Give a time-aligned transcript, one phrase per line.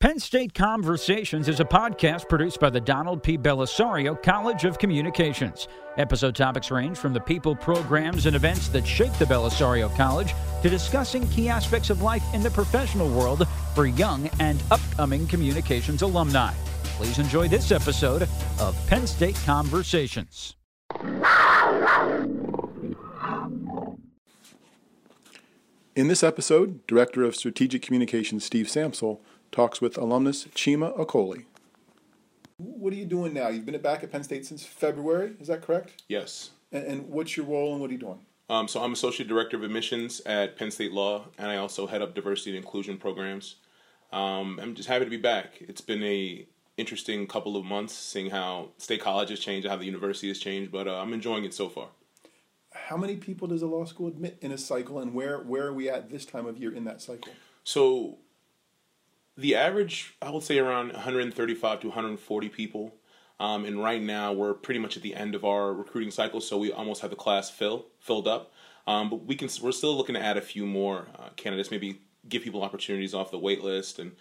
[0.00, 3.36] Penn State Conversations is a podcast produced by the Donald P.
[3.36, 5.66] Bellisario College of Communications.
[5.96, 10.68] Episode topics range from the people, programs, and events that shape the Bellisario College to
[10.68, 16.52] discussing key aspects of life in the professional world for young and upcoming communications alumni.
[16.96, 18.28] Please enjoy this episode
[18.60, 20.54] of Penn State Conversations.
[25.96, 29.18] In this episode, Director of Strategic Communications Steve Sampsell
[29.52, 31.44] talks with alumnus Chima Okoli.
[32.58, 33.48] What are you doing now?
[33.48, 36.02] You've been back at Penn State since February, is that correct?
[36.08, 36.50] Yes.
[36.72, 38.18] And, and what's your role and what are you doing?
[38.50, 42.02] Um, so I'm Associate Director of Admissions at Penn State Law, and I also head
[42.02, 43.56] up diversity and inclusion programs.
[44.10, 45.60] Um, I'm just happy to be back.
[45.60, 46.46] It's been a
[46.78, 50.72] interesting couple of months seeing how state college has changed, how the university has changed,
[50.72, 51.88] but uh, I'm enjoying it so far.
[52.72, 55.72] How many people does a law school admit in a cycle, and where, where are
[55.72, 57.32] we at this time of year in that cycle?
[57.64, 58.18] So
[59.38, 62.96] the average, I would say around 135 to 140 people.
[63.38, 66.58] Um, and right now we're pretty much at the end of our recruiting cycle, so
[66.58, 68.52] we almost have the class fill filled up.
[68.88, 72.00] Um, but we can we're still looking to add a few more uh, candidates, maybe
[72.28, 74.12] give people opportunities off the wait list, and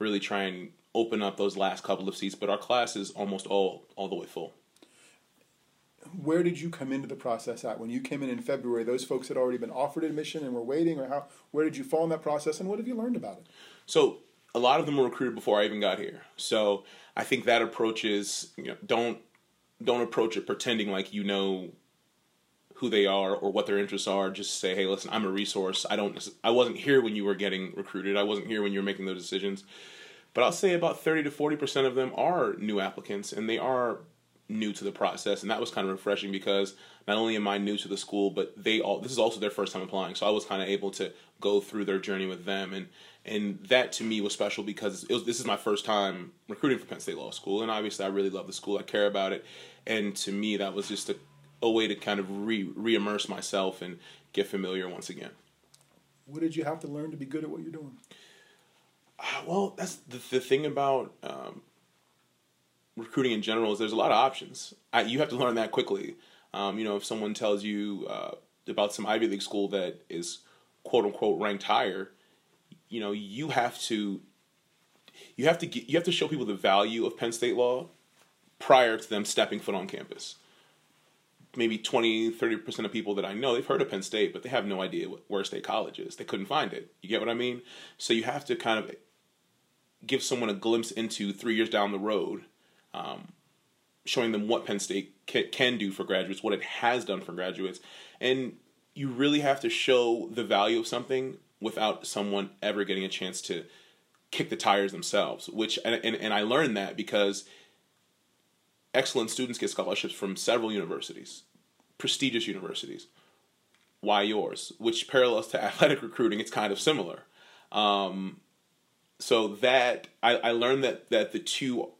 [0.00, 2.34] really try and open up those last couple of seats.
[2.34, 4.54] But our class is almost all all the way full.
[6.20, 7.78] Where did you come into the process at?
[7.78, 10.64] When you came in in February, those folks had already been offered admission and were
[10.64, 11.26] waiting, or how?
[11.52, 13.46] Where did you fall in that process, and what have you learned about it?
[13.86, 14.18] So
[14.54, 16.22] a lot of them were recruited before I even got here.
[16.36, 16.84] So
[17.16, 19.18] I think that approach is you know don't
[19.82, 21.70] don't approach it pretending like you know
[22.76, 24.30] who they are or what their interests are.
[24.30, 25.86] Just say, hey, listen, I'm a resource.
[25.88, 26.28] I don't.
[26.42, 28.16] I wasn't here when you were getting recruited.
[28.16, 29.64] I wasn't here when you were making those decisions.
[30.32, 33.58] But I'll say about thirty to forty percent of them are new applicants, and they
[33.58, 33.98] are
[34.48, 36.74] new to the process, and that was kind of refreshing because
[37.08, 39.50] not only am I new to the school, but they all this is also their
[39.50, 42.44] first time applying, so I was kind of able to go through their journey with
[42.44, 42.88] them, and
[43.24, 46.78] and that to me was special because it was, this is my first time recruiting
[46.78, 49.32] for Penn State Law School, and obviously I really love the school, I care about
[49.32, 49.44] it,
[49.86, 51.16] and to me that was just a,
[51.62, 53.98] a way to kind of re re-immerse myself and
[54.32, 55.30] get familiar once again.
[56.26, 57.96] What did you have to learn to be good at what you're doing?
[59.18, 61.62] Uh, well, that's the, the thing about um,
[62.96, 64.74] recruiting in general is there's a lot of options.
[64.92, 66.16] I, you have to learn that quickly.
[66.52, 68.32] Um, you know, if someone tells you uh,
[68.68, 70.40] about some Ivy League school that is
[70.84, 72.10] quote unquote ranked higher,
[72.88, 74.20] you know, you have to
[75.36, 77.88] you have to get, you have to show people the value of Penn State law
[78.58, 80.36] prior to them stepping foot on campus.
[81.56, 84.48] Maybe 20, 30% of people that I know, they've heard of Penn State, but they
[84.48, 86.16] have no idea what, where State College is.
[86.16, 86.92] They couldn't find it.
[87.00, 87.62] You get what I mean?
[87.96, 88.90] So you have to kind of
[90.04, 92.44] give someone a glimpse into three years down the road
[92.94, 93.28] um,
[94.06, 97.32] showing them what Penn State can, can do for graduates, what it has done for
[97.32, 97.80] graduates,
[98.20, 98.56] and
[98.94, 103.40] you really have to show the value of something without someone ever getting a chance
[103.42, 103.64] to
[104.30, 105.48] kick the tires themselves.
[105.48, 107.44] Which and and, and I learned that because
[108.94, 111.42] excellent students get scholarships from several universities,
[111.98, 113.08] prestigious universities.
[114.00, 114.72] Why yours?
[114.78, 117.24] Which parallels to athletic recruiting, it's kind of similar.
[117.72, 118.40] Um,
[119.18, 121.90] so that I, I learned that that the two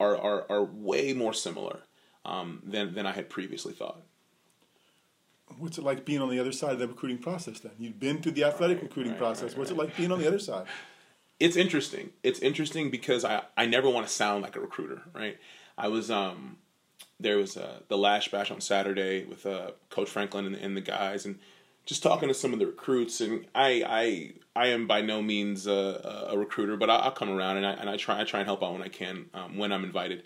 [0.00, 1.80] are are, are way more similar
[2.24, 4.02] um, than than I had previously thought.
[5.58, 7.60] What's it like being on the other side of the recruiting process?
[7.60, 9.50] Then you've been through the athletic recruiting right, process.
[9.50, 10.66] Right, What's it like being on the other side?
[11.38, 12.12] It's interesting.
[12.22, 15.36] It's interesting because I I never want to sound like a recruiter, right?
[15.76, 16.56] I was um
[17.18, 20.80] there was uh, the Lasch Bash on Saturday with uh, Coach Franklin and, and the
[20.80, 21.38] guys, and
[21.86, 23.82] just talking to some of the recruits, and I
[24.54, 27.66] I I am by no means a, a recruiter, but I, will come around and
[27.66, 29.84] I and I try I try and help out when I can um, when I'm
[29.84, 30.24] invited.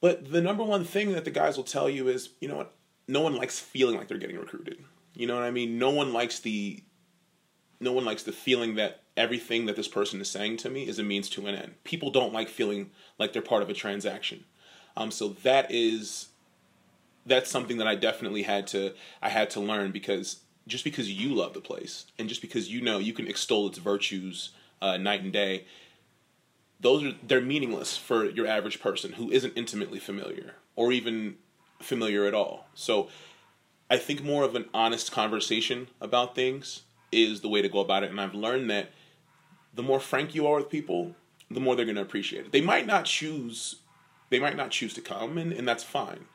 [0.00, 2.74] But the number one thing that the guys will tell you is, you know what,
[3.06, 4.82] no one likes feeling like they're getting recruited.
[5.14, 5.78] You know what I mean?
[5.78, 6.82] No one likes the
[7.80, 10.98] no one likes the feeling that everything that this person is saying to me is
[10.98, 11.74] a means to an end.
[11.84, 14.44] People don't like feeling like they're part of a transaction.
[14.96, 16.29] Um, so that is
[17.26, 21.34] that's something that I definitely had to I had to learn because just because you
[21.34, 24.50] love the place and just because you know you can extol its virtues
[24.80, 25.64] uh, night and day,
[26.80, 31.36] those are they're meaningless for your average person who isn't intimately familiar or even
[31.80, 32.66] familiar at all.
[32.74, 33.08] So
[33.90, 38.04] I think more of an honest conversation about things is the way to go about
[38.04, 38.10] it.
[38.10, 38.90] And I've learned that
[39.74, 41.14] the more frank you are with people,
[41.50, 42.52] the more they're going to appreciate it.
[42.52, 43.76] They might not choose,
[44.30, 46.26] they might not choose to come, and, and that's fine.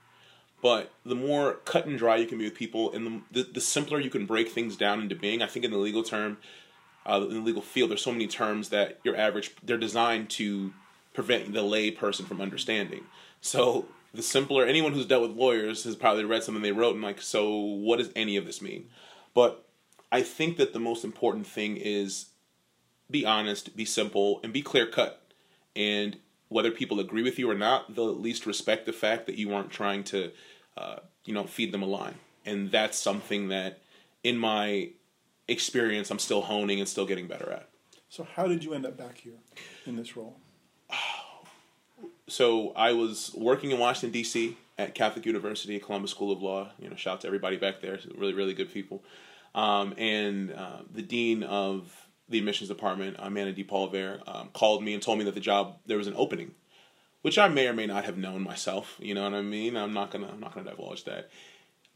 [0.66, 3.62] But the more cut and dry you can be with people, and the, the, the
[3.62, 6.40] simpler you can break things down into being, I think in the legal term,
[7.06, 10.74] uh, in the legal field, there's so many terms that your average, they're designed to
[11.14, 13.04] prevent the lay person from understanding.
[13.42, 17.04] So the simpler, anyone who's dealt with lawyers has probably read something they wrote and
[17.04, 18.90] like, so what does any of this mean?
[19.36, 19.68] But
[20.12, 22.30] I think that the most important thing is
[23.12, 25.22] be honest, be simple, and be clear cut.
[25.76, 26.18] And
[26.50, 29.54] whether people agree with you or not, they'll at least respect the fact that you
[29.54, 30.32] aren't trying to,
[30.78, 32.16] uh, you know, feed them a line.
[32.46, 33.80] And that's something that,
[34.24, 34.90] in my
[35.48, 37.70] experience, I'm still honing and still getting better at.
[38.10, 39.40] So, how did you end up back here
[39.86, 40.38] in this role?
[42.28, 44.58] So, I was working in Washington, D.C.
[44.78, 46.70] at Catholic University, Columbus School of Law.
[46.80, 49.04] You know, shout out to everybody back there, really, really good people.
[49.54, 55.02] Um, and uh, the dean of the admissions department, Amanda DePaul um, called me and
[55.02, 56.52] told me that the job there was an opening,
[57.26, 58.98] which I may or may not have known myself.
[59.00, 59.76] You know what I mean?
[59.76, 61.32] I'm not gonna I'm not gonna divulge that.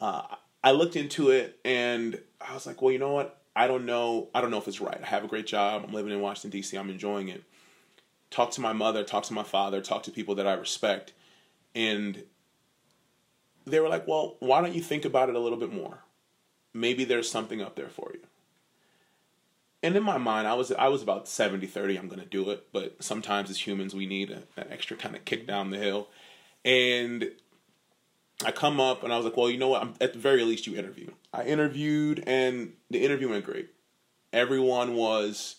[0.02, 0.24] Uh,
[0.64, 3.40] I looked into it and I was like, well, you know what?
[3.56, 4.30] I don't know.
[4.34, 5.00] I don't know if it's right.
[5.00, 5.84] I have a great job.
[5.86, 6.76] I'm living in Washington D.C.
[6.76, 7.44] I'm enjoying it.
[8.32, 9.04] Talk to my mother.
[9.04, 9.82] Talk to my father.
[9.82, 11.14] Talk to people that I respect,
[11.76, 12.24] and
[13.68, 16.00] they were like, well, why don't you think about it a little bit more?
[16.74, 18.22] Maybe there's something up there for you
[19.82, 22.50] and in my mind i was i was about 70 30 i'm going to do
[22.50, 25.78] it but sometimes as humans we need a, that extra kind of kick down the
[25.78, 26.08] hill.
[26.66, 27.32] And
[28.46, 29.82] i come up and i was like well you know what?
[29.82, 33.70] I'm, at the very least you interview i interviewed and the interview went great.
[34.32, 35.56] Everyone was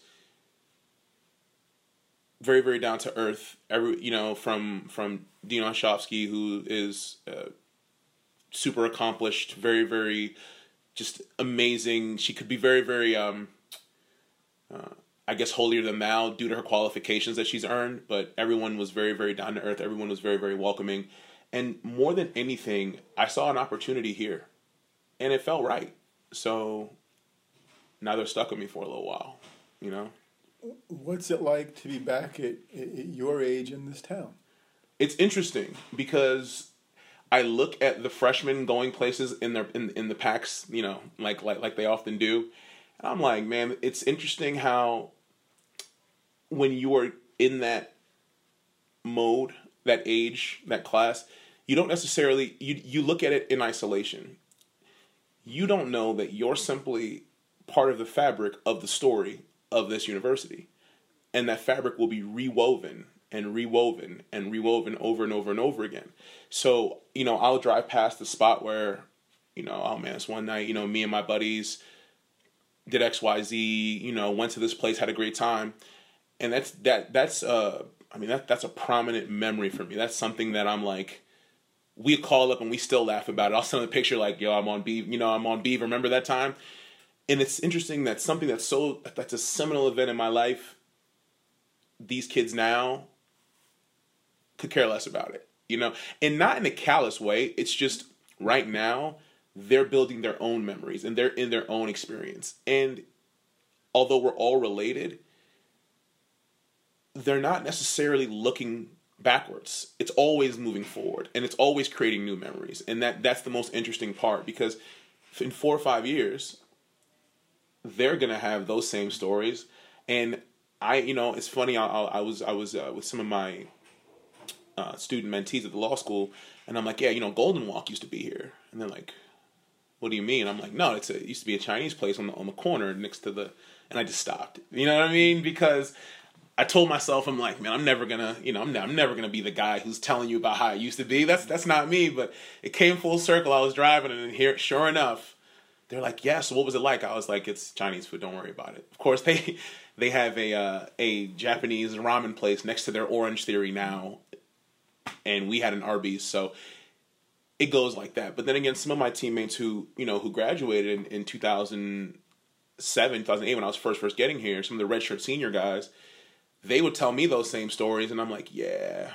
[2.41, 3.57] very very down to earth.
[3.69, 7.51] Every you know from from Dean Osofsky who is uh,
[8.51, 10.37] super accomplished very very
[10.95, 12.17] just amazing.
[12.17, 13.49] She could be very very um
[14.73, 14.95] uh,
[15.27, 18.91] I guess holier than thou due to her qualifications that she's earned, but everyone was
[18.91, 19.81] very, very down to earth.
[19.81, 21.09] Everyone was very, very welcoming.
[21.53, 24.47] And more than anything, I saw an opportunity here
[25.21, 25.95] and it felt right.
[26.33, 26.91] So
[28.01, 29.39] now they're stuck with me for a little while,
[29.81, 30.11] you know?
[30.89, 34.35] What's it like to be back at, at your age in this town?
[34.99, 36.71] It's interesting because
[37.33, 41.01] I look at the freshmen going places in their in, in the packs, you know,
[41.19, 42.49] like like like they often do,
[43.03, 45.13] I'm like, man, it's interesting how
[46.49, 47.95] when you are in that
[49.05, 49.53] mode,
[49.85, 51.25] that age, that class,
[51.67, 54.37] you don't necessarily you you look at it in isolation.
[55.45, 57.25] You don't know that you're simply
[57.67, 59.43] part of the fabric of the story
[59.73, 60.69] of this university.
[61.33, 65.85] And that fabric will be rewoven and rewoven and rewoven over and over and over
[65.85, 66.11] again.
[66.51, 69.05] So, you know, I'll drive past the spot where,
[69.55, 71.79] you know, oh man, it's one night, you know, me and my buddies
[72.91, 75.75] did XYZ, you know, went to this place, had a great time.
[76.39, 79.95] And that's that that's uh I mean that that's a prominent memory for me.
[79.95, 81.23] That's something that I'm like
[81.97, 83.55] we call up and we still laugh about it.
[83.55, 85.85] I'll send a picture like, yo, I'm on Beaver, you know, I'm on Beaver.
[85.85, 86.57] Remember that time?
[87.29, 90.77] And it's interesting that something that's so that's a seminal event in my life,
[91.99, 93.05] these kids now
[94.57, 95.47] could care less about it.
[95.69, 95.93] You know?
[96.21, 97.47] And not in a callous way.
[97.57, 98.05] It's just
[98.41, 99.17] right now
[99.69, 102.55] they're building their own memories and they're in their own experience.
[102.67, 103.03] And
[103.95, 105.19] although we're all related,
[107.15, 109.93] they're not necessarily looking backwards.
[109.99, 112.83] It's always moving forward and it's always creating new memories.
[112.87, 114.77] And that that's the most interesting part because
[115.39, 116.57] in 4 or 5 years
[117.85, 119.67] they're going to have those same stories
[120.09, 120.41] and
[120.83, 123.67] I you know, it's funny I, I was I was uh, with some of my
[124.79, 126.33] uh, student mentees at the law school
[126.67, 129.13] and I'm like, "Yeah, you know, Golden Walk used to be here." And they're like,
[130.01, 130.49] what do you mean?
[130.49, 132.47] I'm like, no, it's a, it used to be a Chinese place on the on
[132.47, 133.53] the corner next to the,
[133.91, 134.59] and I just stopped.
[134.73, 135.43] You know what I mean?
[135.43, 135.95] Because
[136.57, 139.29] I told myself, I'm like, man, I'm never gonna, you know, I'm, I'm never gonna
[139.29, 141.25] be the guy who's telling you about how it used to be.
[141.25, 142.09] That's that's not me.
[142.09, 142.33] But
[142.63, 143.53] it came full circle.
[143.53, 145.37] I was driving, and here, sure enough,
[145.89, 146.41] they're like, yeah.
[146.41, 147.05] So what was it like?
[147.05, 148.21] I was like, it's Chinese food.
[148.21, 148.87] Don't worry about it.
[148.91, 149.59] Of course, they
[149.97, 154.19] they have a uh, a Japanese ramen place next to their Orange Theory now,
[155.27, 156.25] and we had an Arby's.
[156.25, 156.53] So
[157.61, 158.35] it goes like that.
[158.35, 163.19] But then again, some of my teammates who you know who graduated in, in 2007,
[163.21, 165.91] 2008 when I was first first getting here, some of the redshirt senior guys,
[166.65, 169.11] they would tell me those same stories, and I'm like, yeah,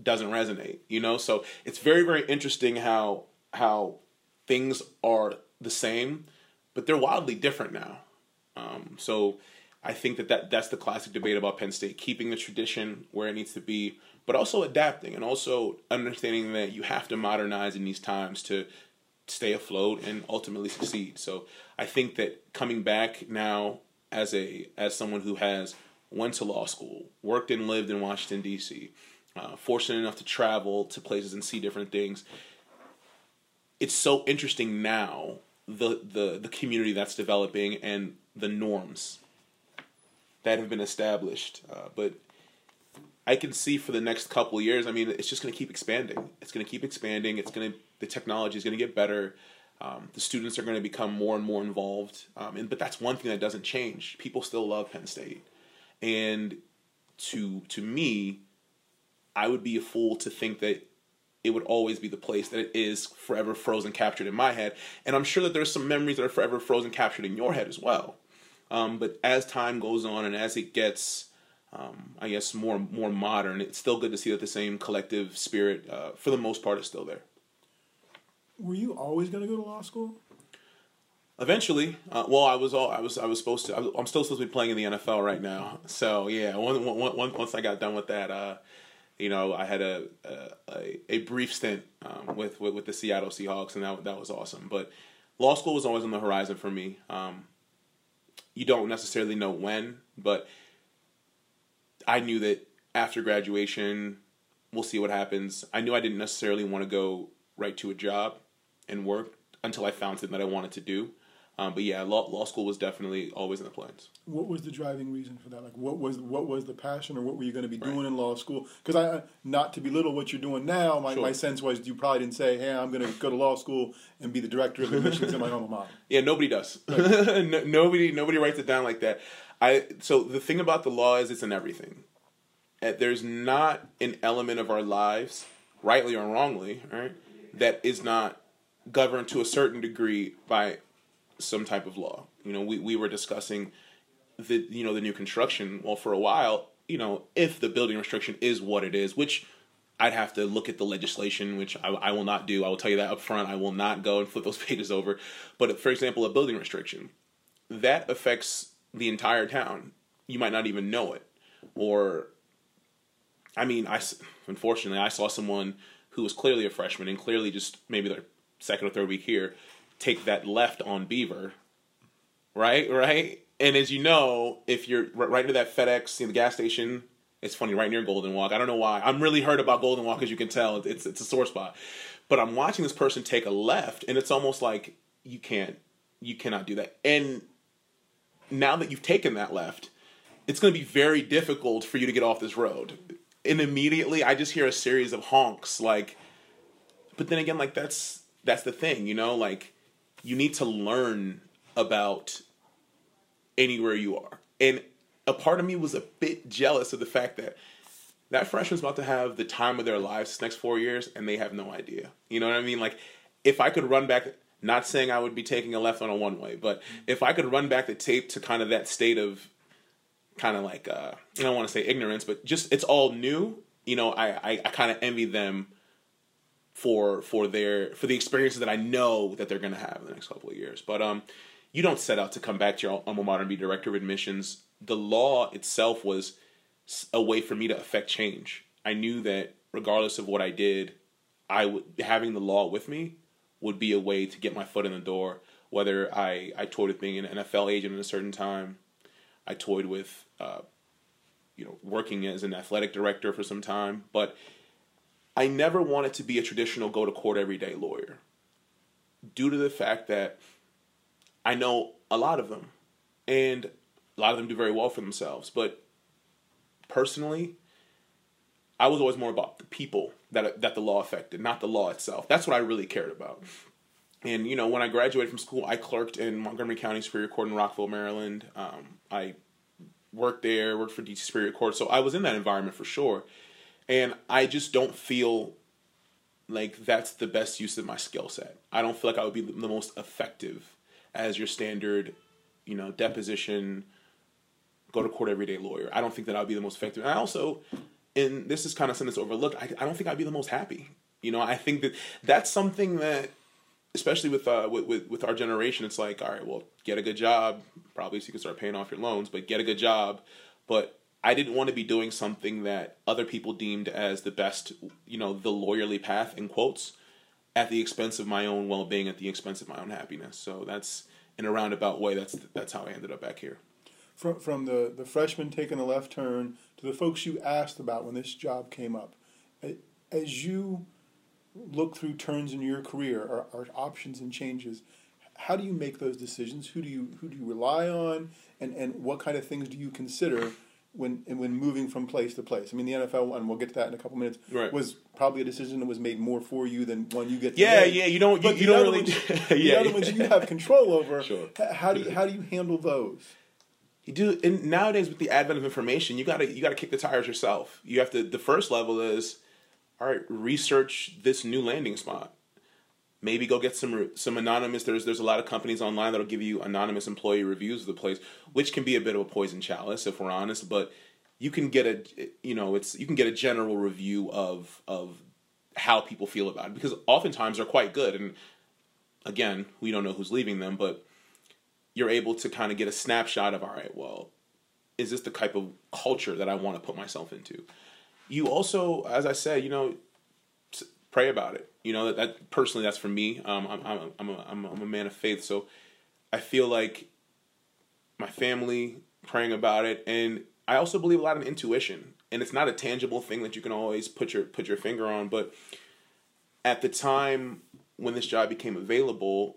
[0.00, 1.16] doesn't resonate, you know.
[1.16, 3.96] So it's very very interesting how how
[4.46, 6.26] things are the same,
[6.74, 8.00] but they're wildly different now.
[8.56, 9.38] Um, so
[9.82, 13.28] I think that, that that's the classic debate about Penn State, keeping the tradition where
[13.28, 17.76] it needs to be, but also adapting and also understanding that you have to modernize
[17.76, 18.66] in these times to
[19.26, 21.18] stay afloat and ultimately succeed.
[21.18, 21.46] So
[21.78, 23.80] I think that coming back now
[24.12, 25.74] as a as someone who has
[26.10, 28.92] went to law school, worked and lived in Washington D.C.,
[29.36, 32.24] uh, fortunate enough to travel to places and see different things.
[33.80, 39.18] It's so interesting now the the the community that's developing and the norms
[40.44, 41.62] that have been established.
[41.70, 42.12] Uh, but
[43.26, 44.86] I can see for the next couple years.
[44.86, 46.30] I mean, it's just going to keep expanding.
[46.42, 47.38] It's going to keep expanding.
[47.38, 49.34] It's going to the technology is going to get better.
[49.80, 52.24] Um, the students are going to become more and more involved.
[52.36, 54.18] Um, and but that's one thing that doesn't change.
[54.18, 55.44] People still love Penn State.
[56.02, 56.58] And
[57.16, 58.40] to to me,
[59.34, 60.86] I would be a fool to think that
[61.42, 64.74] it would always be the place that it is forever frozen captured in my head.
[65.04, 67.68] And I'm sure that there's some memories that are forever frozen captured in your head
[67.68, 68.16] as well.
[68.70, 71.26] Um, but as time goes on and as it gets,
[71.74, 75.36] um, I guess, more more modern, it's still good to see that the same collective
[75.36, 77.20] spirit, uh, for the most part, is still there.
[78.58, 80.14] Were you always going to go to law school?
[81.40, 83.76] Eventually, uh, well, I was all I was I was supposed to.
[83.76, 85.80] I'm still supposed to be playing in the NFL right now.
[85.86, 88.58] So yeah, one, one, one, once I got done with that, uh,
[89.18, 90.04] you know, I had a
[90.68, 94.30] a, a brief stint um, with, with, with the Seattle Seahawks, and that that was
[94.30, 94.68] awesome.
[94.70, 94.92] But
[95.40, 96.98] law school was always on the horizon for me.
[97.10, 97.46] Um,
[98.54, 100.46] you don't necessarily know when, but
[102.06, 104.18] I knew that after graduation,
[104.72, 105.64] we'll see what happens.
[105.72, 108.36] I knew I didn't necessarily want to go right to a job
[108.88, 111.10] and work until I found something that I wanted to do.
[111.56, 114.08] Um, but yeah, law, law school was definitely always in the plans.
[114.24, 115.62] What was the driving reason for that?
[115.62, 117.98] Like, what was what was the passion, or what were you going to be doing
[117.98, 118.06] right.
[118.06, 118.66] in law school?
[118.82, 121.22] Because I, not to belittle what you're doing now, my, sure.
[121.22, 123.94] my sense was you probably didn't say, "Hey, I'm going to go to law school
[124.20, 126.80] and be the director of admissions in my alma mater." Yeah, nobody does.
[126.88, 127.46] Right.
[127.46, 129.20] no, nobody nobody writes it down like that.
[129.64, 132.04] I so the thing about the law is it's in everything.
[132.82, 135.46] Uh, there's not an element of our lives,
[135.82, 137.12] rightly or wrongly, right,
[137.54, 138.42] that is not
[138.92, 140.78] governed to a certain degree by
[141.38, 142.26] some type of law.
[142.44, 143.72] You know, we, we were discussing
[144.38, 145.80] the you know the new construction.
[145.82, 149.46] Well, for a while, you know, if the building restriction is what it is, which
[149.98, 152.66] I'd have to look at the legislation, which I, I will not do.
[152.66, 153.48] I will tell you that up front.
[153.48, 155.18] I will not go and flip those pages over.
[155.56, 157.08] But for example, a building restriction
[157.70, 159.92] that affects the entire town.
[160.26, 161.26] You might not even know it,
[161.74, 162.28] or
[163.56, 164.00] I mean, I
[164.46, 165.74] unfortunately I saw someone
[166.10, 168.22] who was clearly a freshman and clearly just maybe their
[168.58, 169.54] second or third week here
[169.98, 171.52] take that left on Beaver,
[172.54, 172.90] right?
[172.90, 173.40] Right?
[173.60, 177.04] And as you know, if you're right near that FedEx in the gas station,
[177.40, 178.52] it's funny, right near Golden Walk.
[178.52, 179.00] I don't know why.
[179.04, 180.78] I'm really hurt about Golden Walk, as you can tell.
[180.78, 181.76] It's it's a sore spot.
[182.28, 185.78] But I'm watching this person take a left, and it's almost like you can't,
[186.20, 186.96] you cannot do that.
[187.04, 187.42] And
[188.50, 189.90] now that you've taken that left,
[190.46, 192.98] it's going to be very difficult for you to get off this road.
[193.44, 196.16] And immediately, I just hear a series of honks, like.
[197.16, 199.72] But then again, like that's that's the thing, you know, like
[200.22, 201.40] you need to learn
[201.76, 202.40] about
[203.56, 204.40] anywhere you are.
[204.60, 204.82] And
[205.26, 207.56] a part of me was a bit jealous of the fact that
[208.30, 211.28] that freshman's about to have the time of their lives this next four years and
[211.28, 212.10] they have no idea.
[212.28, 212.80] You know what I mean?
[212.80, 212.98] Like
[213.44, 214.28] if I could run back
[214.64, 217.32] not saying I would be taking a left on a one way, but if I
[217.32, 219.46] could run back the tape to kind of that state of
[220.38, 223.58] kind of like uh, I don't want to say ignorance, but just it's all new.
[223.84, 225.68] You know, I I, I kind of envy them
[226.72, 230.06] for for their for the experiences that I know that they're going to have in
[230.06, 230.82] the next couple of years.
[230.82, 231.22] But um,
[231.72, 233.96] you don't set out to come back to your alma mater and be director of
[233.96, 234.62] admissions.
[234.80, 236.34] The law itself was
[237.12, 238.64] a way for me to affect change.
[238.84, 240.94] I knew that regardless of what I did,
[241.48, 243.16] I would having the law with me
[243.64, 245.40] would be a way to get my foot in the door.
[245.70, 248.76] Whether I I toyed with being an NFL agent at a certain time,
[249.46, 250.60] I toyed with uh,
[251.56, 254.36] you know working as an athletic director for some time, but
[255.34, 258.18] I never wanted to be a traditional go to court every day lawyer
[259.34, 260.38] due to the fact that
[261.42, 262.66] I know a lot of them
[263.26, 265.48] and a lot of them do very well for themselves.
[265.48, 265.82] But
[266.88, 267.56] personally,
[268.84, 271.88] I was always more about the people that that the law affected, not the law
[271.88, 272.28] itself.
[272.28, 273.42] That's what I really cared about.
[274.22, 277.48] And you know, when I graduated from school, I clerked in Montgomery County Superior Court
[277.48, 278.44] in Rockville, Maryland.
[278.54, 279.36] Um, I
[280.12, 283.24] worked there, worked for DC Superior Court, so I was in that environment for sure.
[283.88, 285.54] And I just don't feel
[286.46, 288.58] like that's the best use of my skill set.
[288.70, 290.76] I don't feel like I would be the most effective
[291.14, 292.14] as your standard,
[292.66, 293.84] you know, deposition,
[294.92, 295.88] go to court everyday lawyer.
[295.90, 297.02] I don't think that I would be the most effective.
[297.02, 297.60] And I also,
[298.16, 300.30] and this is kind of something that's overlooked, I, I don't think I'd be the
[300.30, 300.90] most happy.
[301.22, 303.30] You know, I think that that's something that,
[303.94, 307.02] especially with, uh, with, with, with our generation, it's like, all right, well, get a
[307.02, 307.62] good job,
[307.94, 310.20] probably so you can start paying off your loans, but get a good job.
[310.66, 314.72] But I didn't want to be doing something that other people deemed as the best,
[315.06, 316.92] you know, the lawyerly path in quotes,
[317.56, 320.36] at the expense of my own well being, at the expense of my own happiness.
[320.36, 321.04] So that's
[321.38, 322.14] in a roundabout way.
[322.14, 323.58] That's that's how I ended up back here.
[324.14, 328.04] From from the the freshman taking a left turn to the folks you asked about
[328.04, 329.14] when this job came up,
[330.12, 330.86] as you
[331.54, 334.82] look through turns in your career or, or options and changes,
[335.36, 336.68] how do you make those decisions?
[336.68, 338.30] Who do you who do you rely on,
[338.60, 340.52] and and what kind of things do you consider?
[340.96, 342.70] when when moving from place to place.
[342.72, 344.72] I mean, the NFL one, we'll get to that in a couple minutes, right.
[344.72, 347.58] was probably a decision that was made more for you than one you get.
[347.58, 347.94] yeah, make.
[347.94, 348.06] yeah.
[348.06, 348.42] You don't.
[348.42, 349.02] You, you don't really.
[349.02, 351.22] Ones, the other ones you have control over.
[351.24, 351.48] Sure.
[351.72, 353.22] How do you how do you handle those?
[354.04, 356.96] You do and nowadays with the advent of information you gotta you gotta kick the
[356.96, 357.80] tires yourself.
[357.84, 359.38] You have to the first level is
[360.00, 362.34] all right research this new landing spot.
[363.22, 366.42] Maybe go get some some anonymous there's there's a lot of companies online that'll give
[366.42, 368.18] you anonymous employee reviews of the place
[368.52, 370.92] which can be a bit of a poison chalice if we're honest but
[371.38, 375.16] you can get a you know it's you can get a general review of of
[375.76, 378.34] how people feel about it because oftentimes they're quite good and
[379.24, 381.06] again we don't know who's leaving them but
[381.94, 384.30] you're able to kind of get a snapshot of all right well
[384.96, 387.62] is this the type of culture that i want to put myself into?
[388.28, 389.94] You also as i said you know
[391.14, 391.70] pray about it.
[391.84, 393.40] You know that, that personally that's for me.
[393.44, 395.66] Um, I'm, I'm, I'm, a, I'm, a, I'm a man of faith so
[396.34, 397.06] i feel like
[398.18, 402.52] my family praying about it and i also believe a lot in intuition and it's
[402.52, 405.54] not a tangible thing that you can always put your put your finger on but
[406.64, 407.62] at the time
[407.96, 409.56] when this job became available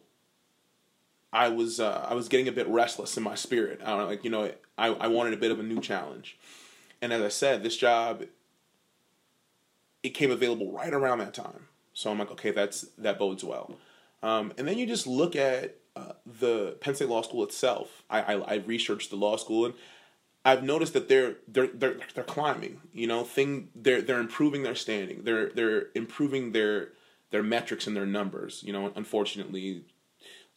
[1.31, 3.81] I was uh, I was getting a bit restless in my spirit.
[3.83, 6.37] I don't like you know I I wanted a bit of a new challenge,
[7.01, 8.23] and as I said, this job
[10.03, 11.67] it came available right around that time.
[11.93, 13.75] So I'm like, okay, that's that bodes well.
[14.23, 18.03] Um, and then you just look at uh, the Penn State Law School itself.
[18.09, 19.73] I, I I researched the law school and
[20.47, 22.79] I've noticed that they're they're they're they're climbing.
[22.93, 25.23] You know, thing they're they're improving their standing.
[25.25, 26.93] They're they're improving their
[27.31, 28.63] their metrics and their numbers.
[28.65, 29.83] You know, unfortunately,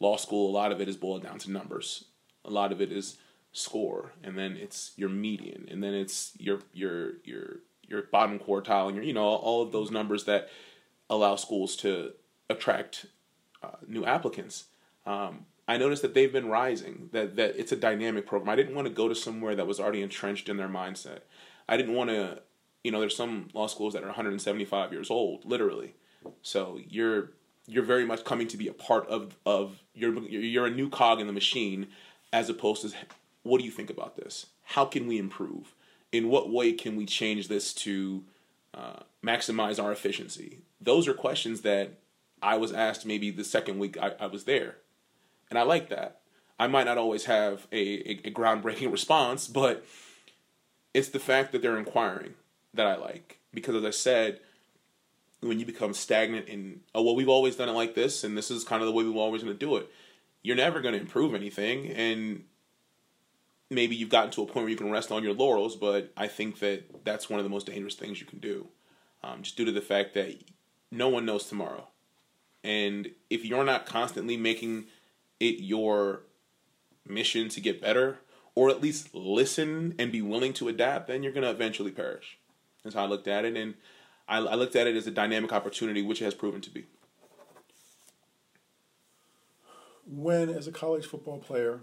[0.00, 2.06] law school, a lot of it is boiled down to numbers.
[2.44, 3.18] A lot of it is
[3.52, 8.86] score, and then it's your median, and then it's your your your your bottom quartile,
[8.86, 10.48] and your you know all of those numbers that
[11.08, 12.12] allow schools to
[12.48, 13.06] attract
[13.62, 14.66] uh, new applicants.
[15.06, 17.10] Um, I noticed that they've been rising.
[17.12, 18.48] That that it's a dynamic program.
[18.48, 21.20] I didn't want to go to somewhere that was already entrenched in their mindset.
[21.68, 22.42] I didn't want to,
[22.82, 25.94] you know, there's some law schools that are 175 years old, literally.
[26.42, 27.30] So you're
[27.70, 31.20] you're very much coming to be a part of of you're you're a new cog
[31.20, 31.86] in the machine
[32.32, 32.92] as opposed to
[33.42, 34.46] what do you think about this?
[34.64, 35.74] How can we improve?
[36.12, 38.24] In what way can we change this to
[38.74, 40.58] uh, maximize our efficiency?
[40.80, 41.92] Those are questions that
[42.42, 44.76] i was asked maybe the second week i, I was there.
[45.48, 46.20] And i like that.
[46.58, 49.84] I might not always have a, a, a groundbreaking response but
[50.92, 52.34] it's the fact that they're inquiring
[52.74, 53.38] that i like.
[53.52, 54.40] Because as i said
[55.40, 58.50] when you become stagnant in oh well we've always done it like this and this
[58.50, 59.88] is kind of the way we've always going to do it.
[60.42, 62.44] You're never going to improve anything and
[63.68, 66.26] maybe you've gotten to a point where you can rest on your laurels but i
[66.26, 68.66] think that that's one of the most dangerous things you can do
[69.22, 70.34] um, just due to the fact that
[70.90, 71.88] no one knows tomorrow.
[72.62, 74.86] And if you're not constantly making
[75.38, 76.22] it your
[77.06, 78.18] mission to get better
[78.54, 82.38] or at least listen and be willing to adapt then you're going to eventually perish
[82.84, 83.56] that's how i looked at it.
[83.56, 83.74] And
[84.30, 86.86] I, I looked at it as a dynamic opportunity, which it has proven to be.
[90.06, 91.80] When, as a college football player,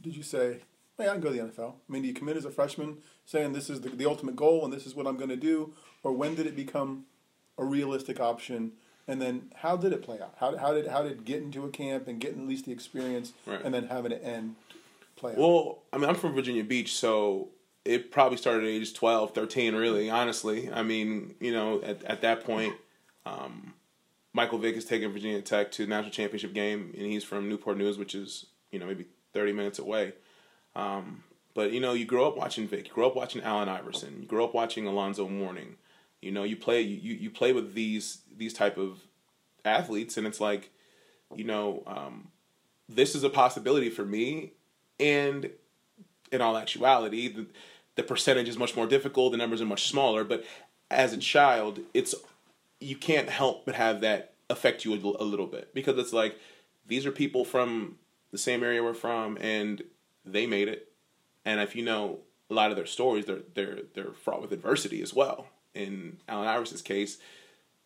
[0.00, 0.60] did you say,
[0.96, 1.74] hey, I can go to the NFL?
[1.74, 4.64] I mean, do you commit as a freshman saying this is the, the ultimate goal
[4.64, 5.74] and this is what I'm going to do?
[6.02, 7.04] Or when did it become
[7.58, 8.72] a realistic option?
[9.06, 10.34] And then how did it play out?
[10.38, 13.34] How, how did how did getting to a camp and getting at least the experience
[13.46, 13.60] right.
[13.62, 14.56] and then having it end
[15.14, 15.38] play out?
[15.38, 17.50] Well, I mean, I'm from Virginia Beach, so
[17.86, 20.70] it probably started at age 12, 13, really, honestly.
[20.72, 22.74] I mean, you know, at, at that point,
[23.24, 23.74] um,
[24.32, 27.78] Michael Vick has taken Virginia Tech to the national championship game, and he's from Newport
[27.78, 30.12] News, which is, you know, maybe 30 minutes away.
[30.74, 31.22] Um,
[31.54, 34.26] but, you know, you grow up watching Vick, you grow up watching Allen Iverson, you
[34.26, 35.76] grow up watching Alonzo Mourning.
[36.20, 39.00] You know, you play you, you play with these these type of
[39.64, 40.70] athletes, and it's like,
[41.34, 42.28] you know, um,
[42.88, 44.52] this is a possibility for me,
[44.98, 45.50] and
[46.32, 47.46] in all actuality,
[47.96, 50.44] the percentage is much more difficult, the numbers are much smaller, but
[50.90, 52.14] as a child, it's
[52.80, 56.38] you can't help but have that affect you a, little bit because it's like
[56.86, 57.96] these are people from
[58.30, 59.82] the same area we're from and
[60.24, 60.92] they made it.
[61.44, 65.02] And if you know a lot of their stories, they're they're they're fraught with adversity
[65.02, 65.48] as well.
[65.74, 67.18] In Allen Iverson's case,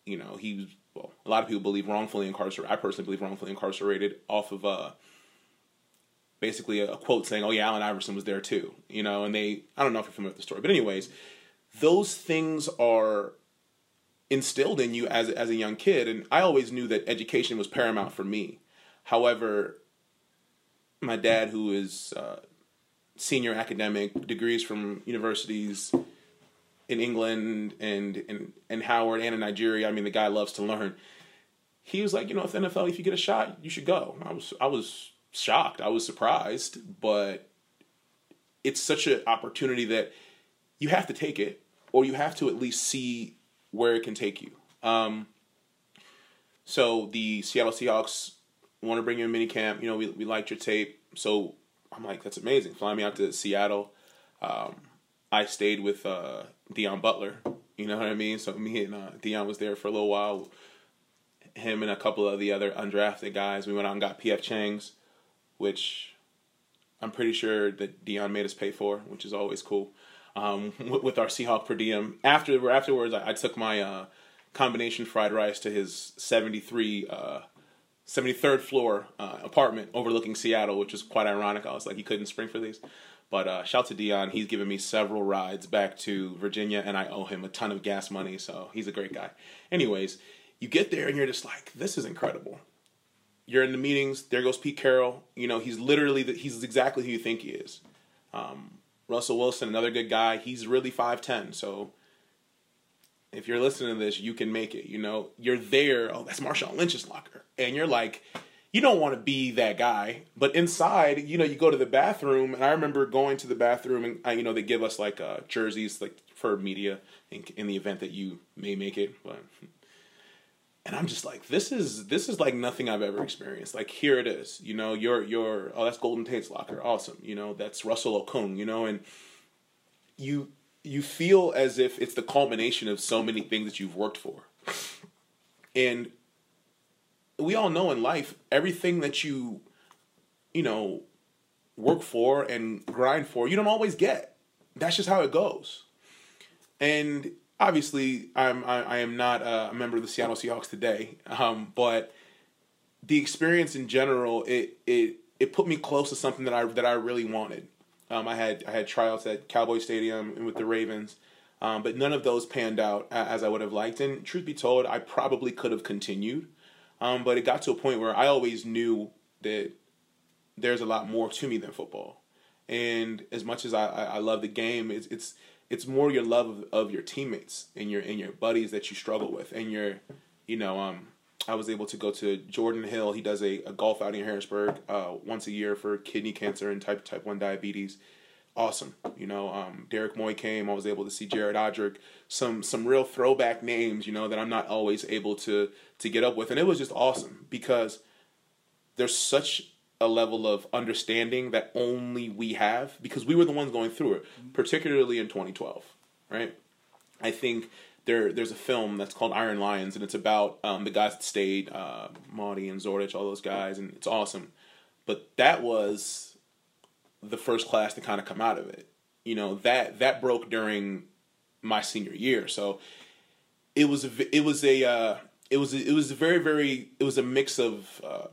[0.05, 2.71] you know, he well, a lot of people believe wrongfully incarcerated.
[2.71, 4.91] I personally believe wrongfully incarcerated off of uh
[6.41, 9.23] basically a, quote saying, "Oh yeah, Allen Iverson was there too," you know.
[9.23, 11.07] And they, I don't know if you're familiar with the story, but anyways,
[11.79, 13.33] those things are
[14.29, 17.67] instilled in you as as a young kid, and I always knew that education was
[17.67, 18.59] paramount for me.
[19.05, 19.77] However,
[20.99, 22.41] my dad, who is uh,
[23.15, 25.93] senior academic, degrees from universities
[26.89, 29.87] in England and in and Howard and in Nigeria.
[29.87, 30.95] I mean, the guy loves to learn.
[31.83, 34.15] He was like, you know, if NFL, if you get a shot, you should go.
[34.21, 35.81] I was I was shocked.
[35.81, 37.49] I was surprised, but
[38.63, 40.11] it's such an opportunity that
[40.79, 43.37] you have to take it, or you have to at least see
[43.71, 44.51] where it can take you.
[44.83, 45.27] Um,
[46.65, 48.31] so the Seattle Seahawks
[48.81, 49.81] want to bring you a mini camp.
[49.81, 51.55] You know, we we liked your tape, so
[51.91, 52.73] I'm like, that's amazing.
[52.73, 53.93] Fly me out to Seattle.
[54.41, 54.75] Um,
[55.31, 57.35] I stayed with uh, Deon Butler.
[57.77, 58.39] You know what I mean?
[58.39, 60.49] So me and uh, Deon was there for a little while.
[61.55, 63.67] Him and a couple of the other undrafted guys.
[63.67, 64.93] We went out and got PF Chang's,
[65.61, 66.15] which
[67.01, 69.91] I'm pretty sure that Deon made us pay for, which is always cool.
[70.35, 72.19] Um, with, our Seahawk per diem.
[72.23, 74.05] After afterwards, I, I took my uh,
[74.53, 77.39] combination fried rice to his 73 uh,
[78.07, 81.65] 73rd floor uh, apartment overlooking Seattle, which is quite ironic.
[81.65, 82.79] I was like, he couldn't spring for these.
[83.29, 87.07] But uh, shout to Deon, He's given me several rides back to Virginia, and I
[87.07, 89.29] owe him a ton of gas money, so he's a great guy.
[89.71, 90.17] Anyways,
[90.59, 92.59] you get there and you're just like, this is incredible.
[93.51, 94.23] You're in the meetings.
[94.23, 95.23] There goes Pete Carroll.
[95.35, 97.81] You know, he's literally the, he's exactly who you think he is.
[98.33, 98.77] Um,
[99.09, 100.37] Russell Wilson, another good guy.
[100.37, 101.91] He's really five ten, so
[103.33, 104.85] if you're listening to this, you can make it.
[104.85, 106.15] You know, you're there.
[106.15, 108.23] Oh, that's Marshawn Lynch's locker, and you're like,
[108.71, 110.21] you don't want to be that guy.
[110.37, 113.55] But inside, you know, you go to the bathroom, and I remember going to the
[113.55, 117.43] bathroom, and I, you know, they give us like uh, jerseys, like for media, in,
[117.57, 119.21] in the event that you may make it.
[119.25, 119.43] But
[120.85, 123.75] and I'm just like, this is this is like nothing I've ever experienced.
[123.75, 127.17] Like here it is, you know, you're you're oh that's Golden Tate's locker, awesome.
[127.21, 129.01] You know, that's Russell Okung, you know, and
[130.17, 130.51] you
[130.83, 134.47] you feel as if it's the culmination of so many things that you've worked for.
[135.75, 136.11] And
[137.37, 139.61] we all know in life, everything that you,
[140.53, 141.03] you know,
[141.77, 144.35] work for and grind for, you don't always get.
[144.75, 145.83] That's just how it goes.
[146.79, 147.31] And
[147.61, 152.13] obviously, I'm I, I am not a member of the Seattle Seahawks today, um, but
[153.03, 156.85] the experience in general, it it it put me close to something that I that
[156.85, 157.67] I really wanted.
[158.09, 161.15] Um, I had I had tryouts at Cowboy Stadium and with the Ravens,
[161.61, 164.01] um, but none of those panned out as I would have liked.
[164.01, 166.47] And truth be told, I probably could have continued,
[166.99, 169.11] um, but it got to a point where I always knew
[169.43, 169.71] that
[170.57, 172.21] there's a lot more to me than football.
[172.67, 175.35] And as much as I, I love the game, it's it's
[175.71, 178.95] it's more your love of, of your teammates and your and your buddies that you
[178.95, 179.95] struggle with, and your
[180.45, 181.07] you know um
[181.47, 183.13] I was able to go to Jordan Hill.
[183.13, 186.69] He does a, a golf outing in Harrisburg uh, once a year for kidney cancer
[186.69, 187.97] and type type one diabetes.
[188.55, 189.51] Awesome, you know.
[189.53, 190.69] Um, Derek Moye came.
[190.69, 191.95] I was able to see Jared Odrick.
[192.27, 196.23] Some some real throwback names, you know, that I'm not always able to to get
[196.23, 197.99] up with, and it was just awesome because
[198.97, 199.70] there's such
[200.01, 204.15] a level of understanding that only we have because we were the ones going through
[204.15, 205.85] it, particularly in 2012,
[206.29, 206.57] right?
[207.21, 207.69] I think
[208.05, 211.23] there there's a film that's called Iron Lions, and it's about um, the guys that
[211.23, 214.51] stayed, uh, Mauti and Zordich, all those guys, and it's awesome.
[215.05, 216.35] But that was
[217.21, 218.87] the first class to kind of come out of it.
[219.23, 221.03] You know that that broke during
[221.61, 222.79] my senior year, so
[223.75, 225.17] it was a, it was a uh,
[225.51, 228.27] it was a, it was a very very it was a mix of uh,